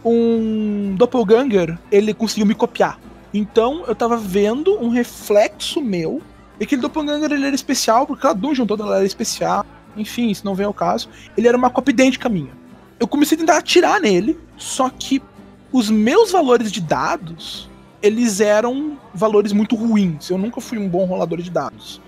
[0.04, 2.98] um doppelganger, ele conseguiu me copiar.
[3.32, 6.20] Então eu tava vendo um reflexo meu,
[6.58, 9.64] e aquele doppelganger ele era especial, porque a dungeon toda ela era especial,
[9.96, 11.08] enfim, isso não vem ao caso.
[11.36, 12.62] Ele era uma cópia idêntica minha
[13.02, 15.20] eu comecei a tentar atirar nele, só que
[15.72, 17.68] os meus valores de dados,
[18.02, 20.28] eles eram valores muito ruins.
[20.28, 22.00] Eu nunca fui um bom rolador de dados.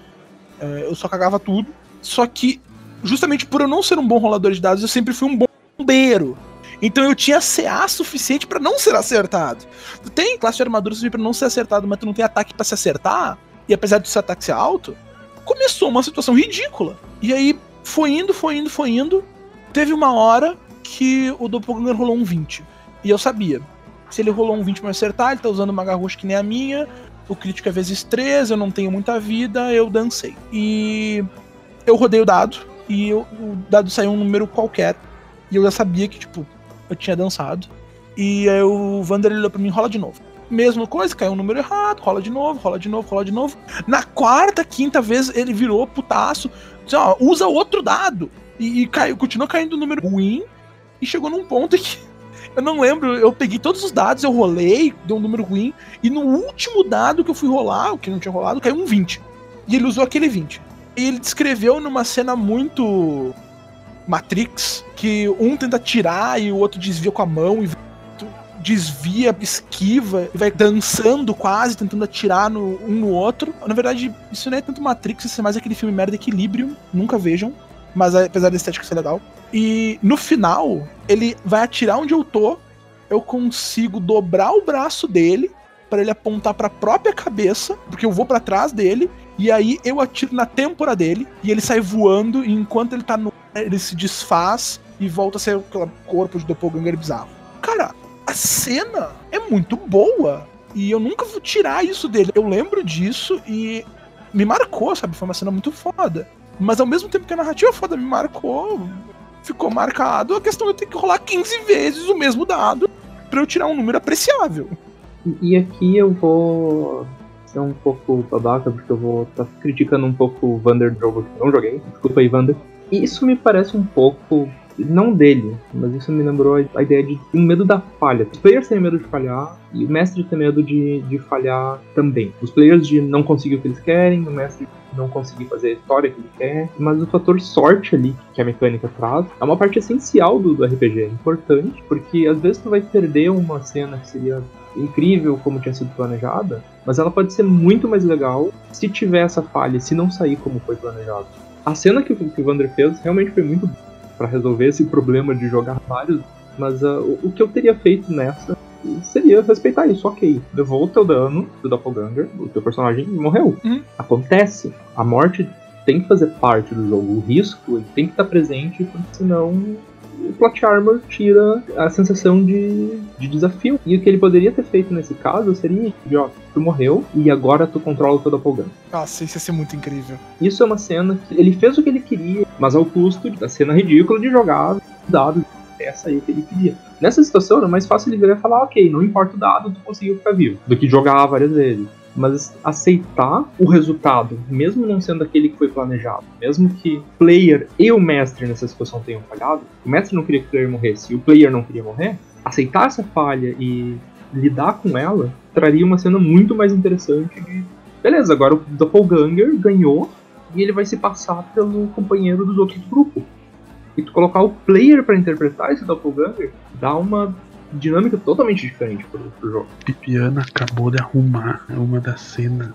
[0.61, 1.69] É, eu só cagava tudo.
[2.03, 2.61] Só que,
[3.03, 5.47] justamente por eu não ser um bom rolador de dados, eu sempre fui um bom
[5.79, 6.37] bombeiro.
[6.83, 9.65] Então eu tinha CA suficiente pra não ser acertado.
[10.03, 12.53] Tu tem classe de armadura suficiente pra não ser acertado, mas tu não tem ataque
[12.53, 13.39] pra se acertar,
[13.69, 14.97] e apesar do seu ataque ser alto,
[15.45, 16.99] começou uma situação ridícula.
[17.23, 19.25] E aí foi indo, foi indo, foi indo.
[19.73, 22.63] Teve uma hora que o Doppelganger rolou um 20.
[23.03, 23.61] E eu sabia.
[24.15, 26.43] Se ele rolou um 20 pra acertar, ele tá usando uma garrucha que nem a
[26.43, 26.87] minha.
[27.29, 30.37] O crítico é vezes 3, eu não tenho muita vida, eu dancei.
[30.53, 31.25] E
[31.85, 32.59] eu rodei o dado,
[32.89, 34.95] e eu, o dado saiu um número qualquer.
[35.51, 36.47] E eu já sabia que, tipo,
[36.89, 37.67] eu tinha dançado.
[38.17, 40.21] E aí o Vander olhou pra mim, rola de novo.
[40.49, 43.59] Mesma coisa, caiu um número errado, rola de novo, rola de novo, rola de novo.
[43.85, 46.49] Na quarta, quinta vez, ele virou putaço.
[46.85, 48.31] Disse, ó, usa outro dado.
[48.61, 50.45] E, e caiu, continuou caindo o número ruim.
[51.03, 51.99] E chegou num ponto que
[52.57, 56.11] eu não lembro, eu peguei todos os dados, eu rolei, deu um número ruim, e
[56.11, 59.21] no último dado que eu fui rolar, o que não tinha rolado, caiu um 20.
[59.67, 60.61] E ele usou aquele 20.
[60.97, 63.35] E ele descreveu numa cena muito
[64.07, 67.69] Matrix, que um tenta tirar e o outro desvia com a mão e
[68.65, 73.55] desvia, esquiva, e vai dançando quase, tentando atirar no, um no outro.
[73.67, 77.19] Na verdade, isso não é tanto Matrix, isso é mais aquele filme merda Equilibrium, nunca
[77.19, 77.53] vejam.
[77.95, 79.21] Mas apesar da estética ser legal.
[79.53, 82.59] E no final, ele vai atirar onde eu tô.
[83.09, 85.51] Eu consigo dobrar o braço dele
[85.89, 89.79] para ele apontar para a própria cabeça, porque eu vou para trás dele e aí
[89.85, 93.79] eu atiro na têmpora dele e ele sai voando e enquanto ele tá no ele
[93.79, 97.29] se desfaz e volta a ser aquele corpo de doppelganger bizarro.
[97.61, 97.95] Cara,
[98.27, 102.33] a cena é muito boa e eu nunca vou tirar isso dele.
[102.35, 103.85] Eu lembro disso e
[104.33, 105.17] me marcou, sabe?
[105.17, 106.29] Foi uma cena muito foda.
[106.59, 108.89] Mas ao mesmo tempo que a narrativa foda me marcou,
[109.43, 112.89] ficou marcado a questão de eu ter que rolar 15 vezes o mesmo dado
[113.31, 114.69] para eu tirar um número apreciável.
[115.41, 117.07] E aqui eu vou
[117.47, 121.23] ser um pouco babaca, porque eu vou estar tá criticando um pouco o Vander jogo
[121.23, 121.81] que não joguei.
[121.91, 122.57] Desculpa aí, Vander.
[122.93, 124.49] Isso me parece um pouco
[124.79, 128.27] não dele, mas isso me lembrou a ideia de um medo da falha.
[128.31, 132.33] Os players têm medo de falhar e o mestre tem medo de, de falhar também.
[132.41, 134.67] Os players de não conseguir o que eles querem, o mestre
[134.97, 138.45] não conseguir fazer a história que ele quer, mas o fator sorte ali que a
[138.45, 141.03] mecânica traz é uma parte essencial do, do RPG.
[141.03, 144.43] É importante porque às vezes tu vai perder uma cena que seria
[144.77, 149.43] incrível como tinha sido planejada, mas ela pode ser muito mais legal se tiver essa
[149.43, 151.27] falha, se não sair como foi planejado.
[151.65, 153.69] A cena que, que o Wander fez realmente foi muito
[154.25, 156.21] para resolver esse problema de jogar vários,
[156.59, 158.57] mas uh, o, o, que eu teria feito nessa
[159.03, 160.41] seria respeitar isso, ok.
[160.53, 163.57] Levou o teu dano do Doppelganger, o teu personagem morreu.
[163.65, 163.83] Uhum.
[163.99, 164.75] Acontece.
[164.97, 165.49] A morte
[165.87, 167.15] tem que fazer parte do jogo.
[167.15, 169.77] O risco ele tem que estar presente, porque senão
[170.29, 173.79] o plot armor tira a sensação de, de desafio.
[173.85, 177.67] E o que ele poderia ter feito nesse caso seria, ó, tu morreu e agora
[177.67, 178.73] tu controla o teu doppelganger.
[178.93, 180.17] Nossa, isso ia ser muito incrível.
[180.41, 183.49] Isso é uma cena que ele fez o que ele queria, mas ao custo da
[183.49, 184.77] cena ridícula de jogar
[185.09, 185.43] dados
[185.81, 186.75] essa aí que ele queria.
[187.01, 189.81] Nessa situação era mais fácil ele virar e falar, ok, não importa o dado, tu
[189.85, 191.87] conseguiu ficar vivo, do que jogar várias vezes
[192.17, 197.91] mas aceitar o resultado, mesmo não sendo aquele que foi planejado, mesmo que player e
[197.91, 201.17] o mestre nessa situação tenham falhado, o mestre não queria que o player morresse e
[201.17, 203.97] o player não queria morrer, aceitar essa falha e
[204.33, 207.65] lidar com ela traria uma cena muito mais interessante de
[208.03, 210.11] beleza, agora o Doppelganger ganhou
[210.55, 213.23] e ele vai se passar pelo companheiro dos outros grupos.
[213.97, 217.35] E tu colocar o player para interpretar esse Doppelganger dá uma
[217.75, 219.67] dinâmica totalmente diferente pro, pro jogo.
[219.85, 222.71] Pipiana acabou de arrumar uma das cenas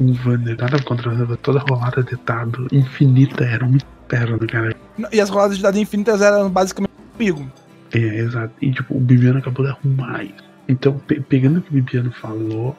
[0.00, 4.74] em Vander, nada contra ela, toda rolada de dado infinita era um inferno, cara.
[5.12, 7.50] E as roladas de dado infinitas eram basicamente comigo.
[7.92, 8.52] É, exato.
[8.60, 10.52] E tipo, o Bibiano acabou de arrumar isso.
[10.68, 12.76] Então, pe pegando o que o Bibiano falou,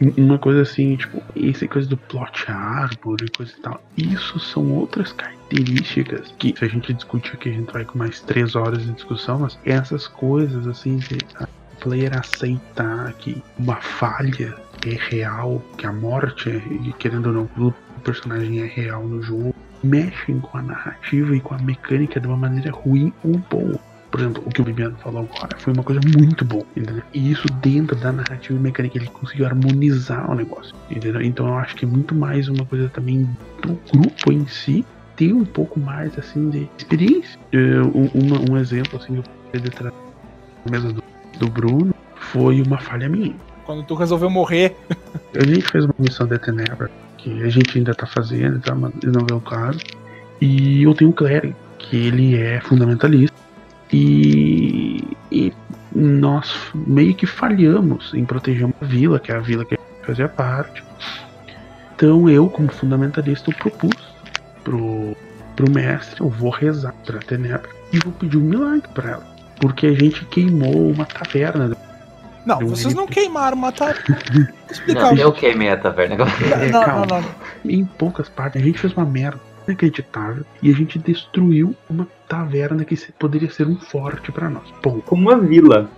[0.00, 4.70] uma coisa assim, tipo, essa coisa do plot arbor e coisa e tal, isso são
[4.72, 8.84] outras características que se a gente discutir aqui, a gente vai com mais três horas
[8.84, 10.98] de discussão, mas essas coisas assim,
[11.40, 14.54] o player aceitar que uma falha
[14.86, 19.54] é real, que a morte, é, querendo ou não, o personagem é real no jogo,
[19.82, 24.20] mexem com a narrativa e com a mecânica de uma maneira ruim ou boa por
[24.20, 27.02] exemplo, o que o Bibiano falou agora foi uma coisa muito boa, entendeu?
[27.12, 31.20] E isso dentro da narrativa e mecânica, ele conseguiu harmonizar o negócio, entendeu?
[31.20, 33.28] Então eu acho que é muito mais uma coisa também
[33.60, 34.84] do grupo em si
[35.16, 37.36] ter um pouco mais, assim, de experiência.
[37.52, 39.20] Um, um exemplo, assim,
[39.52, 39.92] eu de trás
[40.64, 41.02] da mesa do,
[41.40, 43.34] do Bruno foi uma falha minha.
[43.66, 44.76] Quando tu resolveu morrer.
[45.34, 46.88] a gente fez uma missão de Tenebra,
[47.18, 48.76] que a gente ainda tá fazendo, tá?
[48.76, 49.80] Mas não é o caso.
[50.40, 53.43] E eu tenho um clérigo, que ele é fundamentalista.
[53.94, 55.52] E, e
[55.94, 60.06] nós meio que falhamos em proteger uma vila, que é a vila que a gente
[60.06, 60.82] fazia parte.
[61.94, 63.96] Então eu, como fundamentalista, eu propus
[64.64, 65.16] pro,
[65.54, 69.34] pro mestre, eu vou rezar pra Tenebra e vou pedir um milagre para ela.
[69.60, 71.76] Porque a gente queimou uma taverna.
[72.44, 74.18] Não, vocês não queimaram uma taverna.
[74.92, 76.16] Não, eu queimei a taverna.
[76.60, 77.06] É, Não, calma.
[77.06, 77.34] não, não.
[77.64, 79.38] Em poucas partes, a gente fez uma merda
[79.68, 84.70] inacreditável e a gente destruiu uma taverna que poderia ser um forte pra nós.
[84.82, 85.02] Ponto.
[85.02, 85.90] Como uma vila.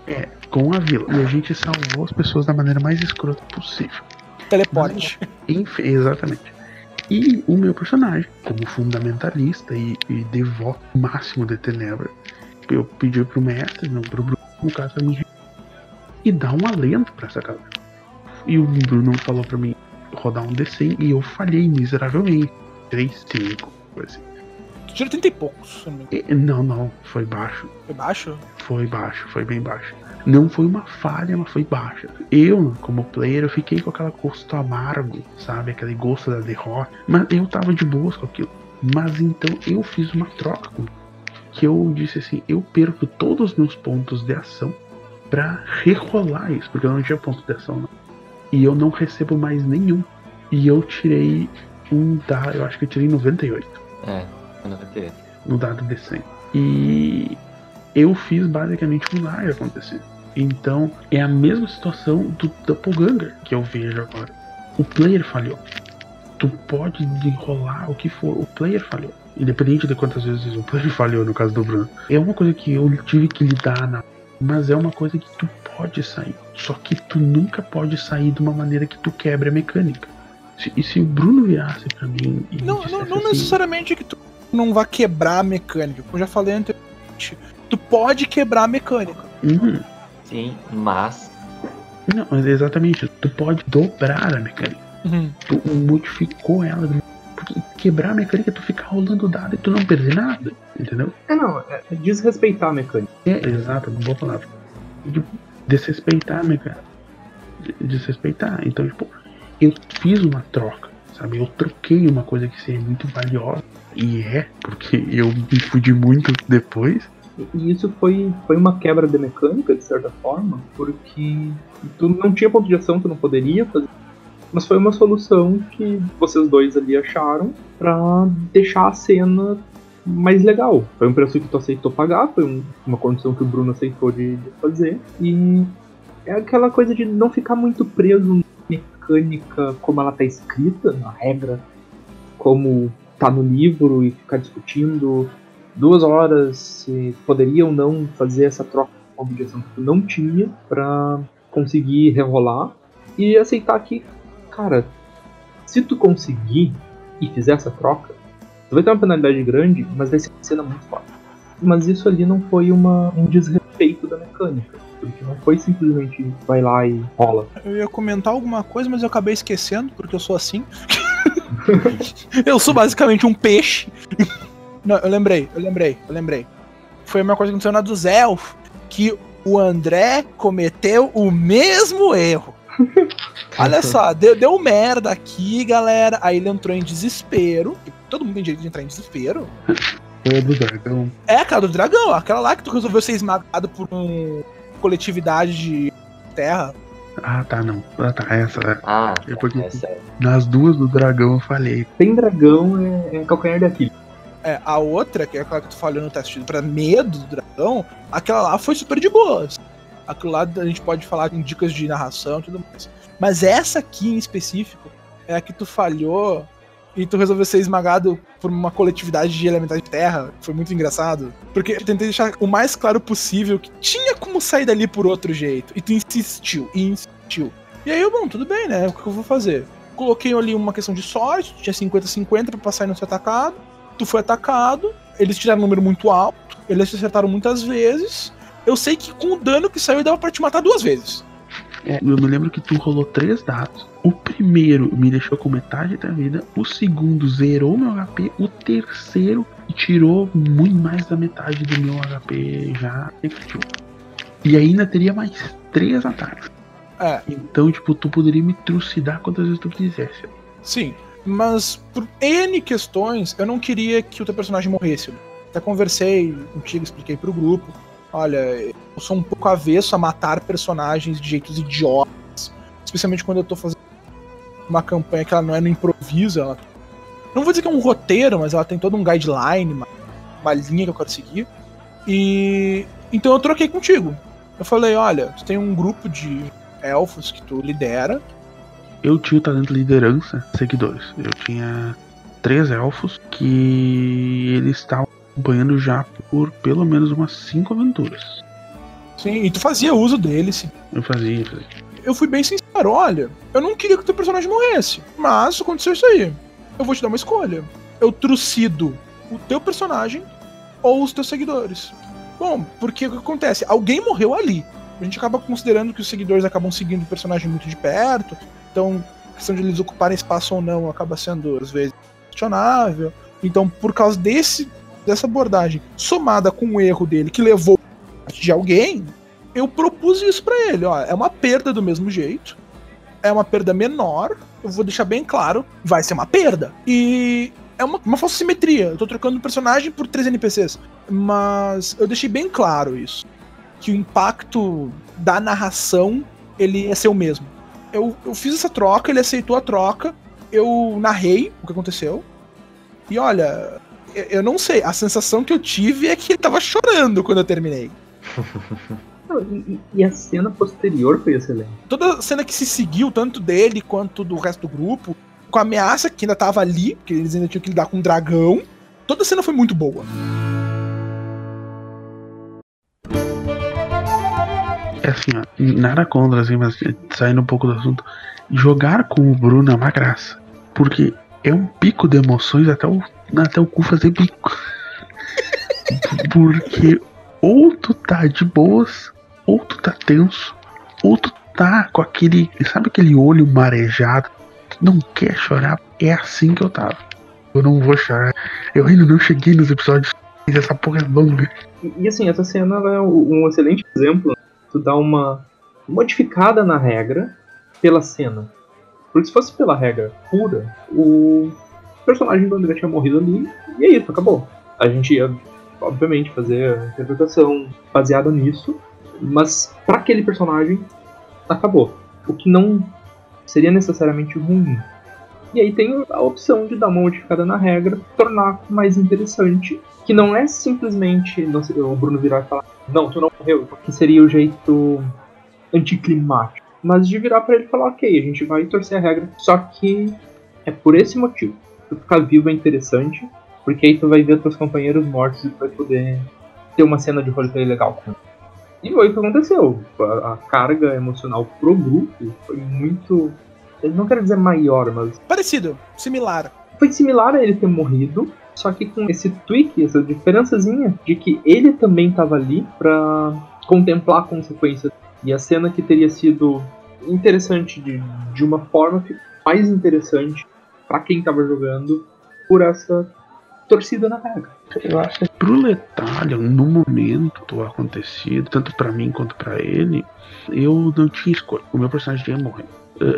[0.51, 1.07] Com a vila.
[1.14, 4.03] E a gente salvou as pessoas da maneira mais escrota possível.
[4.49, 5.18] Teleporte.
[5.49, 6.53] Enf- exatamente.
[7.11, 12.09] E o meu personagem, como fundamentalista e, e devoto máximo de Tenebra,
[12.68, 15.18] eu pedi pro mestre, não pro Bruno, no caso pra mim,
[16.24, 17.64] e dar um alento pra essa galera.
[18.47, 19.74] E o Bruno falou pra mim
[20.14, 22.53] rodar um D100 e eu falhei miseravelmente.
[22.91, 24.36] 3, 5, coisa assim.
[24.97, 25.86] Tu tira 30 e poucos,
[26.30, 27.68] não não, não, foi baixo.
[27.84, 28.38] Foi baixo?
[28.57, 29.94] Foi baixo, foi bem baixo.
[30.24, 32.09] Não foi uma falha, mas foi baixa.
[32.30, 35.72] Eu, como player, eu fiquei com aquele gosto amargo, sabe?
[35.72, 36.90] Aquele gosto da derrota.
[37.07, 38.49] Mas eu tava de boas com aquilo.
[38.94, 40.86] Mas então eu fiz uma troca com
[41.53, 44.74] que eu disse assim, eu perco todos os meus pontos de ação
[45.28, 47.90] pra rerolar isso, porque eu não tinha ponto de ação não.
[48.51, 50.03] E eu não recebo mais nenhum.
[50.51, 51.51] E eu tirei
[51.92, 53.68] um da, eu acho que eu tirei 98
[54.07, 54.24] É,
[54.93, 55.12] ter.
[55.45, 56.23] no dado de 100.
[56.55, 57.39] E
[57.95, 60.01] eu fiz basicamente um milagre acontecer.
[60.35, 64.29] Então é a mesma situação do Doppelganger que eu vejo agora.
[64.77, 65.59] O player falhou.
[66.39, 69.12] Tu pode enrolar o que for, o player falhou.
[69.37, 71.89] Independente de quantas vezes o player falhou no caso do Bruno.
[72.11, 74.03] É uma coisa que eu tive que lidar na.
[74.39, 76.35] Mas é uma coisa que tu pode sair.
[76.55, 80.07] Só que tu nunca pode sair de uma maneira que tu quebre a mecânica.
[80.59, 84.05] Se- e se o Bruno virasse pra mim e Não, não, não assim, necessariamente que
[84.05, 84.17] tu
[84.53, 86.03] não vá quebrar a mecânica.
[86.03, 87.36] Como eu já falei anteriormente,
[87.68, 89.24] tu pode quebrar a mecânica.
[89.42, 89.80] "Uhum,
[90.24, 91.30] Sim, mas.
[92.12, 93.07] Não, mas exatamente.
[93.20, 94.80] Tu pode dobrar a mecânica.
[95.05, 95.30] Uhum.
[95.47, 96.88] Tu modificou ela.
[97.36, 100.51] Porque quebrar a mecânica é tu ficar rolando dado e tu não perder nada.
[100.78, 101.12] Entendeu?
[101.28, 103.12] É, não, é é desrespeitar a mecânica.
[103.24, 104.49] É, exato, uma boa palavra.
[105.05, 105.22] De
[105.66, 106.82] desrespeitar a mecânica.
[107.61, 108.61] De- Desrespeitar.
[108.66, 109.07] Então, tipo,
[109.61, 111.38] eu fiz uma troca, sabe?
[111.38, 113.62] Eu troquei uma coisa que seria muito valiosa.
[113.97, 117.09] E é, porque eu me fudi muito depois.
[117.55, 121.51] E- isso foi, foi uma quebra de mecânica, de certa forma, porque
[121.99, 123.88] tu não tinha ponto de ação, tu não poderia fazer.
[124.53, 129.57] Mas foi uma solução que vocês dois ali acharam pra deixar a cena
[130.07, 130.84] mais legal.
[130.99, 134.12] Foi um preço que tu aceitou pagar, foi um- uma condição que o Bruno aceitou
[134.12, 134.99] de, de fazer.
[135.20, 135.62] E
[136.24, 141.11] é aquela coisa de não ficar muito preso na mecânica como ela tá escrita, na
[141.11, 141.61] regra,
[142.38, 145.29] como tá no livro e ficar discutindo
[145.75, 150.01] duas horas se poderia ou não fazer essa troca com a objeção que tu não
[150.01, 152.73] tinha pra conseguir rerolar
[153.17, 154.05] e aceitar que,
[154.51, 154.87] cara,
[155.67, 156.73] se tu conseguir
[157.21, 158.14] e fizer essa troca,
[158.69, 161.14] tu vai ter uma penalidade grande, mas vai ser uma cena muito fácil.
[161.62, 166.61] Mas isso ali não foi uma, um desrespeito da mecânica, porque não foi simplesmente vai
[166.61, 167.47] lá e rola.
[167.64, 170.62] Eu ia comentar alguma coisa, mas eu acabei esquecendo, porque eu sou assim.
[172.44, 173.88] eu sou basicamente um peixe.
[174.84, 176.46] Não, eu lembrei, eu lembrei, eu lembrei.
[177.04, 178.57] Foi a mesma coisa que aconteceu na dos elfos,
[178.88, 182.54] que o André cometeu o mesmo erro.
[183.59, 186.18] Olha só, deu, deu merda aqui, galera.
[186.20, 187.76] Aí ele entrou em desespero.
[187.86, 189.48] e Todo mundo tem direito de entrar em desespero.
[189.66, 191.11] Foi a do dragão.
[191.26, 194.42] É aquela do dragão, aquela lá que tu resolveu ser esmagado por uma
[194.80, 195.92] coletividade de
[196.34, 196.74] terra.
[197.23, 197.83] Ah, tá, não.
[197.99, 198.61] Ah, tá, essa.
[198.61, 198.79] é.
[198.85, 200.01] Ah, É porque- é sério.
[200.21, 201.87] Nas duas do dragão eu falei.
[201.99, 202.79] Tem dragão
[203.12, 203.93] é, é calcanhar de Aquiles.
[204.45, 207.85] É, a outra, que é aquela que tu falou no teste pra medo do dragão,
[208.12, 209.59] aquela lá foi super de boas.
[210.07, 212.89] Aquilo lá a gente pode falar com dicas de narração e tudo mais.
[213.19, 214.89] Mas essa aqui em específico
[215.27, 216.47] é a que tu falhou
[216.97, 220.32] e tu resolveu ser esmagado por uma coletividade de elementais de terra.
[220.40, 221.32] Foi muito engraçado.
[221.53, 225.32] Porque eu tentei deixar o mais claro possível que tinha como sair dali por outro
[225.34, 225.72] jeito.
[225.76, 227.53] E tu insistiu, e insistiu.
[227.84, 228.88] E aí eu, bom, tudo bem, né?
[228.88, 229.64] O que eu vou fazer?
[229.94, 233.55] Coloquei ali uma questão de sorte, tinha 50-50 pra passar e não ser atacado.
[233.99, 238.32] Tu foi atacado, eles tiraram um número muito alto, eles te acertaram muitas vezes.
[238.66, 241.24] Eu sei que com o dano que saiu dava pra te matar duas vezes.
[241.87, 243.87] É, eu me lembro que tu rolou três dados.
[244.03, 246.43] O primeiro me deixou com metade da vida.
[246.57, 248.32] O segundo zerou meu HP.
[248.39, 253.12] O terceiro tirou muito mais da metade do meu HP já.
[254.45, 255.32] E ainda teria mais
[255.72, 256.51] três ataques.
[256.99, 260.24] É, Então, tipo, tu poderia me trucidar quantas vezes tu quisesse.
[260.62, 260.93] sim.
[261.28, 265.12] Mas por N questões, eu não queria que o teu personagem morresse.
[265.51, 267.66] Até conversei contigo, expliquei pro grupo.
[268.17, 272.51] Olha, eu sou um pouco avesso a matar personagens de jeitos idiotas.
[272.83, 273.77] Especialmente quando eu tô fazendo
[274.71, 276.41] uma campanha que ela não é no improviso.
[276.41, 276.57] Ela...
[277.35, 279.87] Não vou dizer que é um roteiro, mas ela tem todo um guideline, uma,
[280.41, 281.47] uma linha que eu quero seguir.
[282.09, 284.17] E então eu troquei contigo.
[284.59, 286.43] Eu falei, olha, tu tem um grupo de
[286.81, 288.23] elfos que tu lidera.
[289.03, 291.03] Eu tinha o talento de liderança, seguidores.
[291.19, 291.95] Eu tinha
[292.41, 295.05] três elfos que eles estavam
[295.37, 298.43] acompanhando já por pelo menos umas cinco aventuras.
[299.18, 300.66] Sim, e tu fazia uso deles.
[300.93, 301.87] Eu fazia, eu fazia.
[302.03, 305.93] Eu fui bem sincero, olha, eu não queria que o teu personagem morresse, mas aconteceu
[305.93, 306.32] isso aí.
[306.78, 307.64] Eu vou te dar uma escolha.
[308.01, 308.97] Eu trucido
[309.30, 310.22] o teu personagem
[310.82, 311.93] ou os teus seguidores.
[312.39, 313.64] Bom, porque o que acontece?
[313.66, 314.64] Alguém morreu ali.
[315.01, 318.37] A gente acaba considerando que os seguidores acabam seguindo o personagem muito de perto,
[318.70, 321.93] então a questão de eles ocuparem espaço ou não acaba sendo, às vezes,
[322.30, 323.12] questionável.
[323.43, 324.68] Então, por causa desse,
[325.07, 327.78] dessa abordagem, somada com o erro dele que levou
[328.32, 329.04] de alguém,
[329.54, 330.84] eu propus isso para ele.
[330.84, 332.57] Ó, é uma perda do mesmo jeito,
[333.22, 336.72] é uma perda menor, eu vou deixar bem claro, vai ser uma perda.
[336.86, 338.86] E é uma, uma falsa simetria.
[338.86, 340.78] Eu tô trocando um personagem por três NPCs.
[341.09, 343.24] Mas eu deixei bem claro isso.
[343.80, 346.24] Que o impacto da narração
[346.59, 347.46] ele ser o mesmo.
[347.92, 350.14] Eu, eu fiz essa troca, ele aceitou a troca,
[350.50, 352.24] eu narrei o que aconteceu.
[353.11, 353.80] E olha,
[354.17, 357.39] eu, eu não sei, a sensação que eu tive é que ele tava chorando quando
[357.39, 357.91] eu terminei.
[359.51, 361.69] E, e a cena posterior foi excelente.
[361.89, 365.17] Toda cena que se seguiu, tanto dele quanto do resto do grupo,
[365.51, 368.01] com a ameaça que ainda tava ali, porque eles ainda tinham que lidar com um
[368.01, 368.62] dragão.
[369.05, 370.05] Toda a cena foi muito boa.
[375.03, 376.79] É assim, ó, nada contra, assim, mas
[377.14, 378.05] saindo um pouco do assunto,
[378.51, 380.39] jogar com o Bruno é uma graça.
[380.73, 381.12] Porque
[381.43, 383.03] é um pico de emoções até o,
[383.37, 384.57] até o cu fazer bico.
[386.33, 387.01] porque
[387.41, 389.12] ou tu tá de boas,
[389.47, 390.55] ou tu tá tenso,
[391.03, 392.51] ou tu tá com aquele.
[392.72, 394.29] Sabe aquele olho marejado?
[394.70, 395.81] Tu não quer chorar?
[396.01, 396.97] É assim que eu tava.
[397.55, 398.35] Eu não vou chorar.
[398.74, 400.12] Eu ainda não cheguei nos episódios.
[400.47, 401.51] Essa porra é longa.
[401.99, 404.37] E, assim, essa cena é um excelente exemplo.
[404.70, 405.45] Tu dá uma
[405.89, 407.37] modificada na regra
[407.81, 408.51] pela cena.
[409.12, 411.51] Porque se fosse pela regra pura, o
[412.07, 413.48] personagem do André tinha morrido ali
[413.78, 414.48] e é isso, acabou.
[414.78, 415.30] A gente ia,
[415.80, 418.80] obviamente, fazer a interpretação baseada nisso,
[419.20, 420.80] mas para aquele personagem,
[421.48, 421.94] acabou.
[422.26, 422.82] O que não
[423.44, 424.78] seria necessariamente ruim.
[425.54, 430.12] E aí tem a opção de dar uma modificada na regra, tornar mais interessante, que
[430.12, 433.92] não é simplesmente não sei, o Bruno virar e falar, não, tu não morreu, que
[433.92, 435.02] seria o jeito
[435.72, 436.66] anticlimático.
[436.82, 439.57] Mas de virar para ele e falar, ok, a gente vai torcer a regra, só
[439.57, 440.12] que
[440.64, 441.54] é por esse motivo.
[441.89, 443.28] Tu ficar vivo é interessante,
[443.64, 446.18] porque aí tu vai ver teus companheiros mortos e tu vai poder
[446.76, 448.03] ter uma cena de roleplay legal
[448.87, 449.80] e foi o que aconteceu.
[450.01, 453.32] A, a, carga emocional pro grupo foi muito.
[453.82, 455.18] Eu não quero dizer maior, mas.
[455.26, 456.53] Parecido, similar.
[456.78, 461.41] Foi similar a ele ter morrido, só que com esse tweak, essa diferençazinha de que
[461.45, 463.34] ele também estava ali para
[463.66, 464.93] contemplar a consequência.
[465.24, 466.62] E a cena que teria sido
[467.09, 468.01] interessante de,
[468.34, 469.03] de uma forma
[469.45, 470.47] mais interessante
[470.87, 472.07] para quem estava jogando
[472.49, 473.07] por essa
[473.68, 474.51] torcida na regra.
[474.82, 480.05] Eu acho que pro Letalho, no momento acontecido, tanto para mim quanto para ele,
[480.51, 481.64] eu não tinha escolha.
[481.72, 482.64] O meu personagem ia morrer.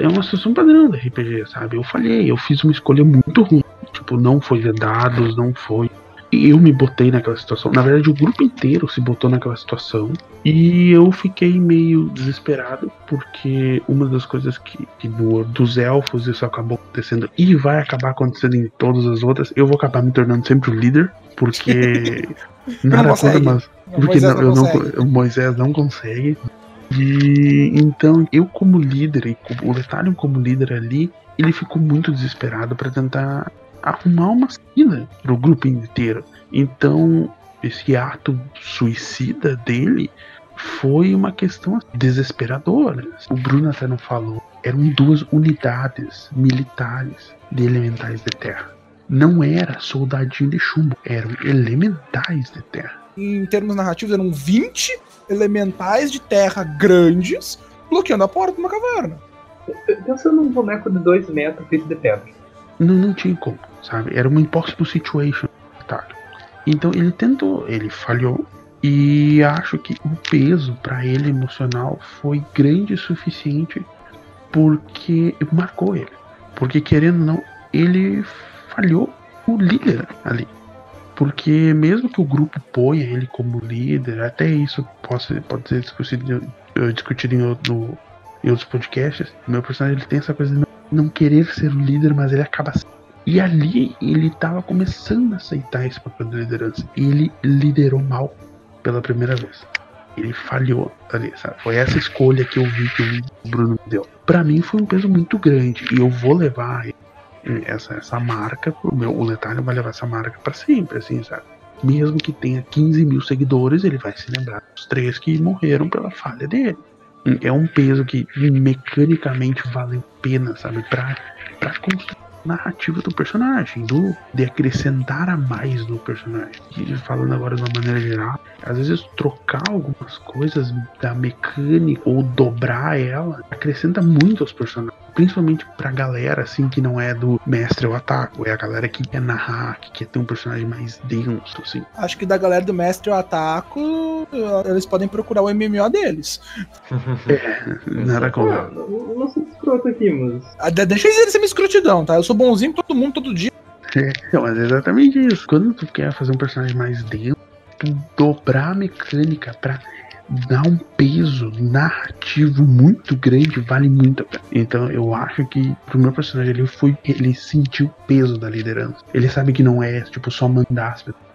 [0.01, 1.77] É uma situação padrão da RPG, sabe?
[1.77, 3.63] Eu falhei, eu fiz uma escolha muito ruim.
[3.93, 5.91] Tipo, não foi dados, não foi
[6.31, 7.73] eu me botei naquela situação.
[7.73, 10.13] Na verdade, o grupo inteiro se botou naquela situação.
[10.45, 16.77] E eu fiquei meio desesperado, porque uma das coisas que, que dos elfos isso acabou
[16.77, 20.71] acontecendo e vai acabar acontecendo em todas as outras, eu vou acabar me tornando sempre
[20.71, 22.29] o líder, porque.
[22.85, 23.71] nada contra, mas.
[23.91, 26.37] Porque não, não não, Moisés não consegue.
[26.97, 32.75] E então, eu como líder, e o Letalion como líder ali, ele ficou muito desesperado
[32.75, 33.51] para tentar
[33.91, 36.25] arrumar uma saída pro grupo inteiro.
[36.53, 37.33] Então,
[37.63, 40.11] esse ato suicida dele
[40.59, 43.07] foi uma questão desesperadora.
[43.31, 44.43] O Bruno até não falou.
[44.63, 48.71] Eram duas unidades militares de elementais de terra.
[49.09, 53.01] Não era soldadinho de chumbo, eram elementais de terra.
[53.17, 57.59] Em termos narrativos, eram 20 elementais de terra grandes
[57.89, 59.19] bloqueando a porta de uma caverna.
[60.05, 62.27] Pensando num boneco de 2 metros feito de pedra.
[62.79, 64.17] Não, não tinha como sabe?
[64.17, 65.49] Era uma impossible situation.
[65.87, 66.07] Tá.
[66.67, 68.45] Então ele tentou, ele falhou.
[68.83, 73.85] E acho que o peso para ele emocional foi grande o suficiente
[74.53, 76.13] porque marcou ele.
[76.55, 78.23] Porque querendo ou não, ele
[78.69, 79.13] falhou
[79.47, 80.47] o líder ali.
[81.17, 86.43] Porque mesmo que o grupo ponha ele como líder, até isso pode, pode ser discutido,
[86.95, 87.99] discutido em, outro,
[88.45, 91.81] em outros podcasts, meu personagem ele tem essa coisa de não, não querer ser o
[91.81, 92.98] líder, mas ele acaba sendo
[93.29, 96.89] e ali ele estava começando a aceitar esse papel de liderança.
[96.97, 98.35] E ele liderou mal.
[98.83, 99.67] pela primeira vez.
[100.17, 101.57] Ele falhou ali, sabe?
[101.63, 103.03] Foi essa escolha que eu vi que
[103.45, 104.07] o Bruno me deu.
[104.25, 106.87] Pra mim foi um peso muito grande e eu vou levar
[107.67, 109.15] essa, essa marca pro meu.
[109.15, 111.43] O Letalho vai levar essa marca para sempre, assim, sabe?
[111.85, 116.11] Mesmo que tenha 15 mil seguidores, ele vai se lembrar dos três que morreram pela
[116.11, 116.79] falha dele.
[117.43, 120.83] É um peso que mecanicamente vale a pena, sabe?
[120.89, 121.15] Pra,
[121.61, 126.61] pra construir narrativa do personagem, do de acrescentar a mais no personagem.
[126.77, 132.23] E falando agora de uma maneira geral, às vezes trocar algumas coisas da mecânica ou
[132.23, 134.98] dobrar ela acrescenta muito aos personagens.
[135.19, 139.03] Principalmente pra galera assim que não é do mestre ou ataco, é a galera que
[139.03, 141.85] quer narrar, que quer ter um personagem mais denso, assim.
[141.97, 144.29] Acho que da galera do mestre ou ataco,
[144.65, 146.41] eles podem procurar o MMO deles.
[147.29, 148.49] é, nada como.
[148.49, 150.45] Ah, eu não sou escroto aqui, mas.
[150.61, 152.15] Ah, Deixa eles ser minha escrotidão, tá?
[152.15, 153.51] Eu sou bonzinho com todo mundo todo dia.
[153.97, 155.49] É, mas é exatamente isso.
[155.49, 157.37] Quando tu quer fazer um personagem mais denso,
[157.77, 159.81] tu dobrar a mecânica pra
[160.49, 164.45] dar um peso narrativo muito grande vale muito a pena.
[164.53, 166.97] Então eu acho que pro meu personagem ele foi.
[167.05, 168.97] Ele sentiu o peso da liderança.
[169.15, 171.29] Ele sabe que não é tipo só mandar as pessoas.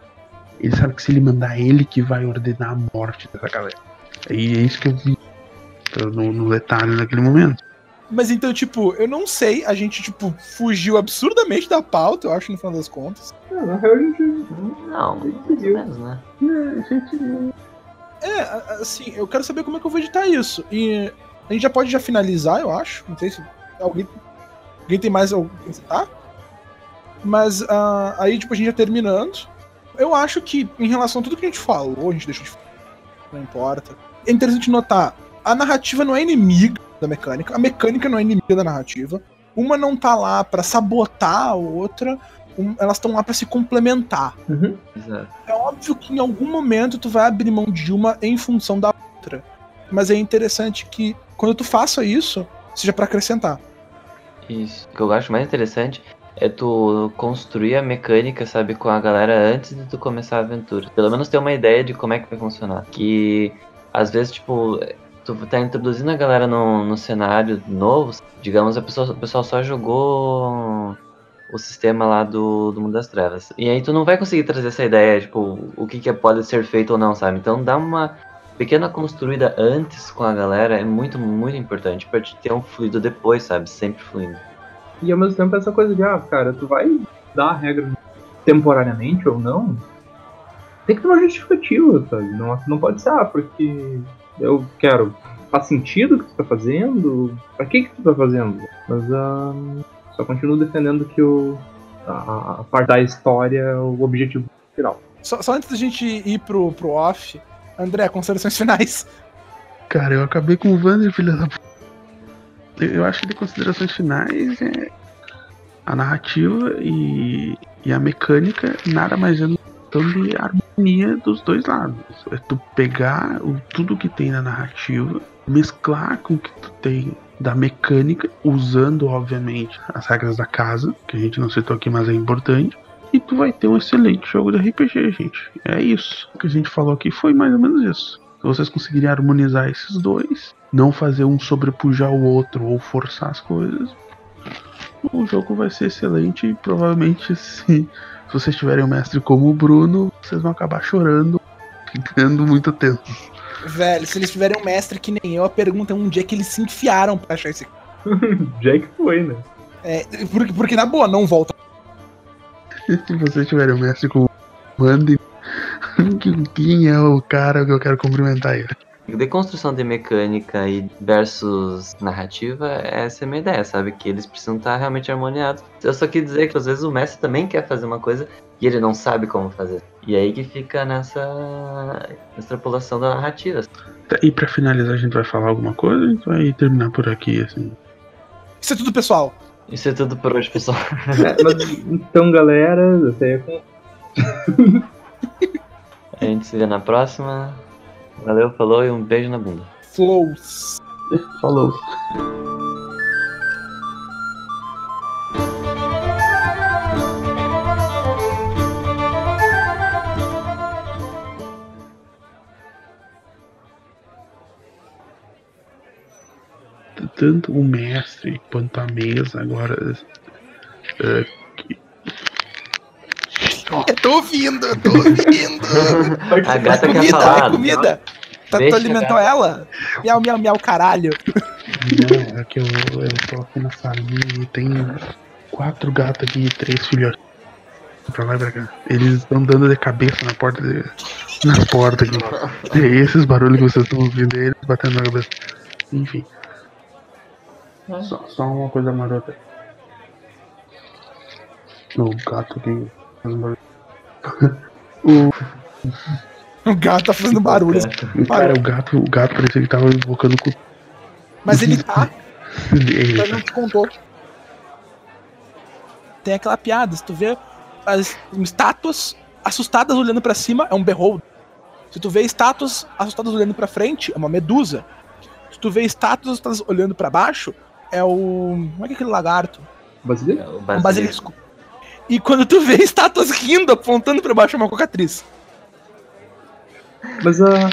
[0.59, 3.77] Ele sabe que se ele mandar ele que vai ordenar a morte dessa galera.
[4.29, 5.17] E é isso que eu vi
[6.13, 7.63] no, no detalhe naquele momento.
[8.09, 12.51] Mas então, tipo, eu não sei, a gente, tipo, fugiu absurdamente da pauta, eu acho,
[12.51, 13.33] no final das contas.
[13.51, 14.21] Ah, na real a gente.
[14.21, 16.19] Não, mais ou menos, né?
[16.43, 17.53] É, gente.
[18.23, 18.41] É,
[18.81, 20.63] assim, eu quero saber como é que eu vou editar isso.
[20.71, 21.11] E
[21.49, 23.03] a gente já pode já finalizar, eu acho.
[23.07, 23.43] Não sei se
[23.79, 24.07] alguém,
[24.81, 26.07] alguém tem mais algo citar.
[27.23, 29.47] Mas ah, aí, tipo, a gente já terminando.
[29.97, 32.49] Eu acho que, em relação a tudo que a gente falou, a gente deixou de
[32.49, 32.65] falar,
[33.31, 33.95] não importa.
[34.25, 38.55] É interessante notar, a narrativa não é inimiga da mecânica, a mecânica não é inimiga
[38.55, 39.21] da narrativa.
[39.55, 42.17] Uma não tá lá pra sabotar a outra,
[42.57, 44.35] um- elas estão lá pra se complementar.
[44.49, 44.77] Uhum.
[44.95, 45.27] Exato.
[45.47, 48.93] É óbvio que em algum momento tu vai abrir mão de uma em função da
[49.15, 49.43] outra.
[49.91, 53.59] Mas é interessante que quando tu faça isso, seja pra acrescentar.
[54.49, 54.87] Isso.
[54.91, 56.03] O que eu acho mais interessante
[56.35, 60.89] é tu construir a mecânica, sabe, com a galera antes de tu começar a aventura.
[60.95, 62.85] Pelo menos ter uma ideia de como é que vai funcionar.
[62.91, 63.53] Que
[63.93, 64.79] às vezes, tipo,
[65.23, 69.61] tu tá introduzindo a galera no, no cenário novo, digamos, a pessoa, o pessoal só
[69.61, 70.97] jogou
[71.51, 73.51] o sistema lá do, do Mundo das Trevas.
[73.57, 76.63] E aí tu não vai conseguir trazer essa ideia, tipo, o que, que pode ser
[76.63, 77.39] feito ou não, sabe?
[77.39, 78.17] Então dá uma
[78.57, 82.99] pequena construída antes com a galera é muito, muito importante pra te ter um fluido
[82.99, 83.69] depois, sabe?
[83.69, 84.37] Sempre fluindo.
[85.01, 86.99] E ao mesmo tempo essa coisa de, ah, cara, tu vai
[87.35, 87.91] dar a regra
[88.45, 89.75] temporariamente ou não,
[90.85, 92.25] tem que ter uma justificativa, sabe?
[92.31, 93.99] Não, não pode ser, ah, porque
[94.39, 95.15] eu quero.
[95.49, 97.37] Faz sentido o que tu tá fazendo?
[97.55, 98.59] Pra que que tu tá fazendo?
[98.89, 99.53] Mas ah,
[100.15, 101.57] só continuo defendendo que o,
[102.07, 104.45] a, a parte da história é o objetivo
[104.75, 105.01] final.
[105.21, 107.39] Só, só antes da gente ir pro, pro off,
[107.77, 109.07] André, considerações finais.
[109.89, 111.61] Cara, eu acabei com o Vander, filha da puta.
[112.79, 114.89] Eu eu acho que de considerações finais é
[115.85, 119.47] a narrativa e, e a mecânica nada mais é
[119.93, 121.95] questão de harmonia dos dois lados.
[122.31, 127.15] É tu pegar o, tudo que tem na narrativa, mesclar com o que tu tem
[127.43, 132.07] da mecânica, usando, obviamente, as regras da casa, que a gente não citou aqui, mas
[132.07, 132.77] é importante.
[133.11, 135.51] E tu vai ter um excelente jogo de RPG, gente.
[135.65, 136.29] É isso.
[136.33, 138.19] O que a gente falou aqui foi mais ou menos isso.
[138.37, 143.39] Se vocês conseguirem harmonizar esses dois, não fazer um sobrepujar o outro ou forçar as
[143.39, 143.93] coisas,
[145.11, 147.87] o jogo vai ser excelente e provavelmente se, se
[148.31, 151.39] vocês tiverem um mestre como o Bruno, vocês vão acabar chorando,
[151.91, 153.03] ficando muito tempo.
[153.65, 156.35] Velho, se eles tiverem um mestre que nem eu, a pergunta é um dia que
[156.35, 157.67] eles se enfiaram pra achar esse.
[158.61, 159.35] Jack foi, né?
[159.83, 161.53] É, porque, porque na boa, não volta.
[163.07, 164.29] Se vocês tiverem um mestre como
[164.77, 165.17] mandem
[166.53, 168.75] quem é o cara que eu quero cumprimentar ele.
[169.07, 173.91] De construção de mecânica e versus narrativa, essa é a minha ideia, sabe?
[173.91, 175.63] Que eles precisam estar realmente harmoniados.
[175.83, 178.27] Eu só quis dizer que às vezes o mestre também quer fazer uma coisa
[178.61, 179.81] e ele não sabe como fazer.
[180.07, 182.07] E aí que fica nessa
[182.37, 183.61] extrapolação da narrativa.
[184.07, 186.05] Tá, E pra finalizar, a gente vai falar alguma coisa?
[186.05, 187.73] A gente vai terminar por aqui, assim.
[188.61, 189.35] Isso é tudo, pessoal.
[189.69, 190.77] Isso é tudo por hoje, pessoal.
[190.77, 193.43] É, mas, então, galera, até
[196.21, 197.53] A gente se vê na próxima.
[198.25, 199.63] Valeu, falou e um beijo na bunda.
[199.93, 200.79] Flows.
[201.41, 201.73] Falou.
[217.15, 219.75] Tanto o mestre quanto a mesa agora.
[220.99, 221.42] Eu
[224.03, 225.65] tô ouvindo, tô ouvindo.
[226.47, 227.47] A gata quer comida, falar.
[227.47, 228.01] é comida.
[228.51, 229.21] Tá, tu alimentou gata.
[229.29, 229.67] ela?
[230.03, 231.11] Miau, miau, miau, caralho.
[231.25, 234.69] Não, é que eu, eu tô aqui na salinha e tem
[235.49, 237.19] quatro gatos aqui e três filhotes.
[238.11, 238.69] Pra lá e pra cá.
[238.89, 240.83] Eles estão dando de cabeça na porta de,
[241.45, 242.17] na porta aqui.
[242.77, 245.29] E esses barulhos que vocês estão ouvindo, é eles batendo na cabeça.
[245.93, 246.25] Enfim.
[248.03, 249.35] Só, só uma coisa marota.
[251.97, 253.72] O gato aqui fazendo barulho.
[255.03, 255.31] O,
[256.65, 257.79] O gato tá fazendo barulho.
[258.27, 260.51] cara, o gato, o gato parecia que tava invocando o cu
[261.43, 262.09] Mas ele tá,
[263.17, 263.87] mas não te contou.
[266.23, 267.37] Tem aquela piada, se tu vê
[267.85, 271.21] as estátuas assustadas olhando pra cima, é um beholder.
[271.91, 274.85] Se tu vê estátuas assustadas olhando pra frente, é uma medusa.
[275.51, 277.53] Se tu vê estátuas assustadas olhando pra baixo,
[277.91, 278.69] é o.
[278.73, 279.59] Como é que é aquele lagarto?
[280.03, 280.43] Basílio?
[280.43, 281.33] O Um basilisco.
[282.09, 285.23] E quando tu vê estátuas rindo, apontando pra baixo, é uma cocatriz.
[287.23, 287.69] Mas a.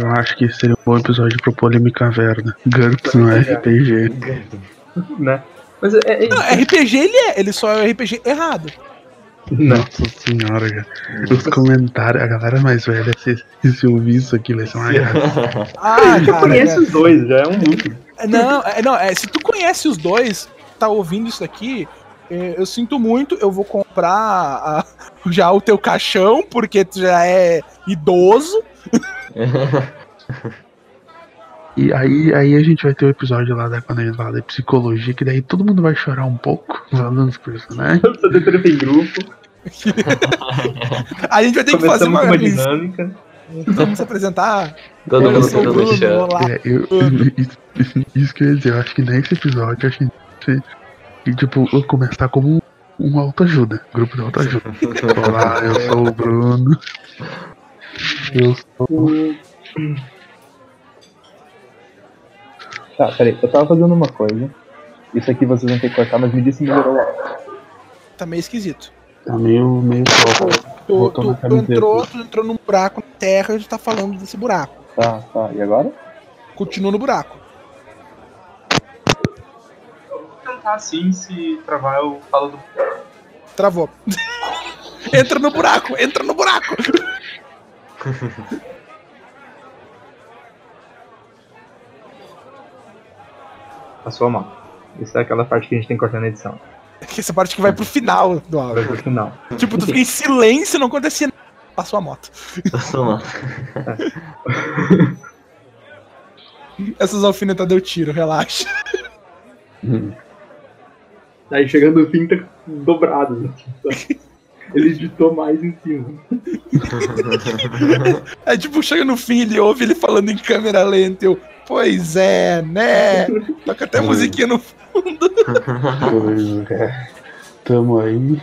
[0.00, 2.56] Eu acho que seria um bom episódio pro Polêmica Caverna.
[2.66, 4.12] GURPS no RPG.
[5.18, 5.42] né?
[5.80, 5.98] Mas é.
[6.06, 8.70] é, Não, RPG ele é, ele só é RPG errado.
[9.50, 9.76] Não.
[9.76, 10.86] Nossa senhora, cara.
[11.30, 13.36] Os comentários, a galera mais velha, se,
[13.70, 15.68] se ouvir isso aqui, vai ser uma graça.
[15.78, 16.40] Ah, Eu cara.
[16.40, 17.96] conheço os dois, já é um lucro.
[18.18, 20.48] é- Não, é, não, é, se tu conhece os dois,
[20.78, 21.86] tá ouvindo isso aqui, é,
[22.30, 24.84] eu sinto muito, eu vou comprar a-
[25.30, 28.62] já o teu caixão, porque tu já é idoso.
[31.76, 34.34] E aí, aí a gente vai ter o episódio lá da quando a gente fala
[34.36, 38.00] de psicologia, que daí todo mundo vai chorar um pouco falando dos personagens.
[38.20, 39.24] Fazer terapia em grupo,
[41.30, 42.22] A gente vai ter que fazer começamos uma.
[42.22, 43.10] uma dinâmica.
[43.66, 44.74] Vamos se apresentar.
[45.08, 46.40] Todo mundo se olá.
[46.48, 46.86] É, eu,
[47.36, 50.62] isso, isso que eu ia dizer, eu acho que nesse episódio a gente
[51.26, 52.62] e, tipo, eu começar como
[53.00, 54.70] um, autoajuda, grupo de autoajuda.
[55.28, 56.78] Olá, eu sou o Bruno.
[58.34, 59.34] Eu sou.
[62.96, 64.50] Tá, peraí, eu tava fazendo uma coisa.
[65.14, 67.06] Isso aqui vocês vão ter que cortar, mas me disse se melhorou lá.
[68.16, 68.92] Tá meio esquisito.
[69.24, 70.04] Tá meio, meio.
[70.86, 74.36] Tu, tu- tu entrou, tu entrou num buraco na terra e tu tá falando desse
[74.36, 74.74] buraco.
[74.94, 75.50] Tá, tá.
[75.54, 75.90] E agora?
[76.54, 77.36] Continua no buraco.
[80.64, 82.58] Assim, se travar eu falo do.
[83.56, 83.88] Travou.
[85.12, 86.74] entra no buraco, entra no buraco.
[94.04, 94.52] A sua mão.
[95.00, 96.58] Isso é aquela parte que a gente tem que cortar na edição.
[97.18, 98.86] Essa parte que vai pro final do Vai áudio.
[98.86, 99.32] pro final.
[99.56, 101.38] Tipo, tu fica em silêncio, não acontecia nada.
[101.74, 102.30] Passou a moto.
[102.70, 103.18] Passou mal.
[106.98, 108.68] Essas alfinetadas eu tiro, relaxa.
[111.50, 113.52] Aí chegando no fim tá dobrado.
[113.90, 114.24] assim, tá?
[114.74, 116.08] Ele editou mais em cima.
[118.46, 121.24] É tipo, chega no fim, ele ouve ele falando em câmera lenta.
[121.24, 123.26] Eu, pois é, né?
[123.64, 125.30] Toca até musiquinha no fundo.
[126.10, 127.08] Pois é.
[127.64, 128.40] Tamo aí.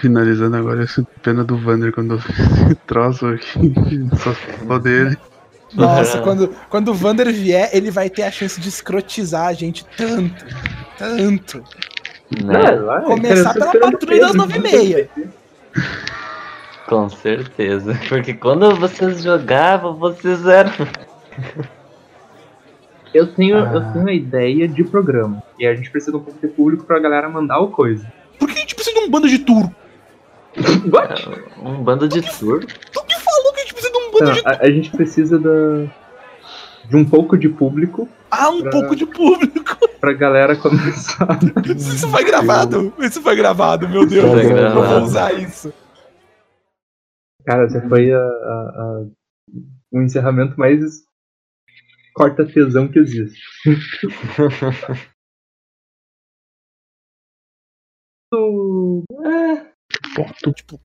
[0.00, 3.74] Finalizando agora esse pena do Vander quando eu troço aqui.
[4.22, 5.16] Só falou dele.
[5.74, 9.84] Nossa, quando, quando o Vander vier, ele vai ter a chance de escrotizar a gente
[9.96, 10.44] tanto.
[10.96, 11.62] Tanto.
[12.44, 12.76] né?
[13.04, 15.10] Começar cara, eu tô pela patrulha das nove e meia.
[16.86, 17.98] Com certeza.
[18.08, 20.72] Porque quando vocês jogavam, vocês eram.
[23.14, 23.72] Eu tenho, Ah.
[23.74, 25.42] eu tenho a ideia de programa.
[25.58, 28.10] E a gente precisa de um pouco de público pra galera mandar o coisa.
[28.38, 29.74] Por que a gente precisa de um bando de turco?
[30.92, 31.28] What?
[31.62, 32.66] Um bando de turco.
[34.24, 35.50] Não, de a, a gente precisa da,
[36.88, 39.76] de um pouco de público Ah, um Pra- pouco de público.
[40.00, 41.26] pra galera começar.
[41.76, 42.92] Isso foi gravado.
[42.98, 44.30] Isso foi gravado, meu Deus.
[44.30, 44.86] Foi Eu gravado.
[44.86, 45.72] vou usar isso.
[47.46, 49.06] Cara, esse foi a, a- a-
[49.92, 50.80] o encerramento mais
[52.14, 53.40] corta tesão que existe.
[58.32, 59.04] Do-
[60.14, 60.52] Foto.
[60.52, 60.76] Tipo,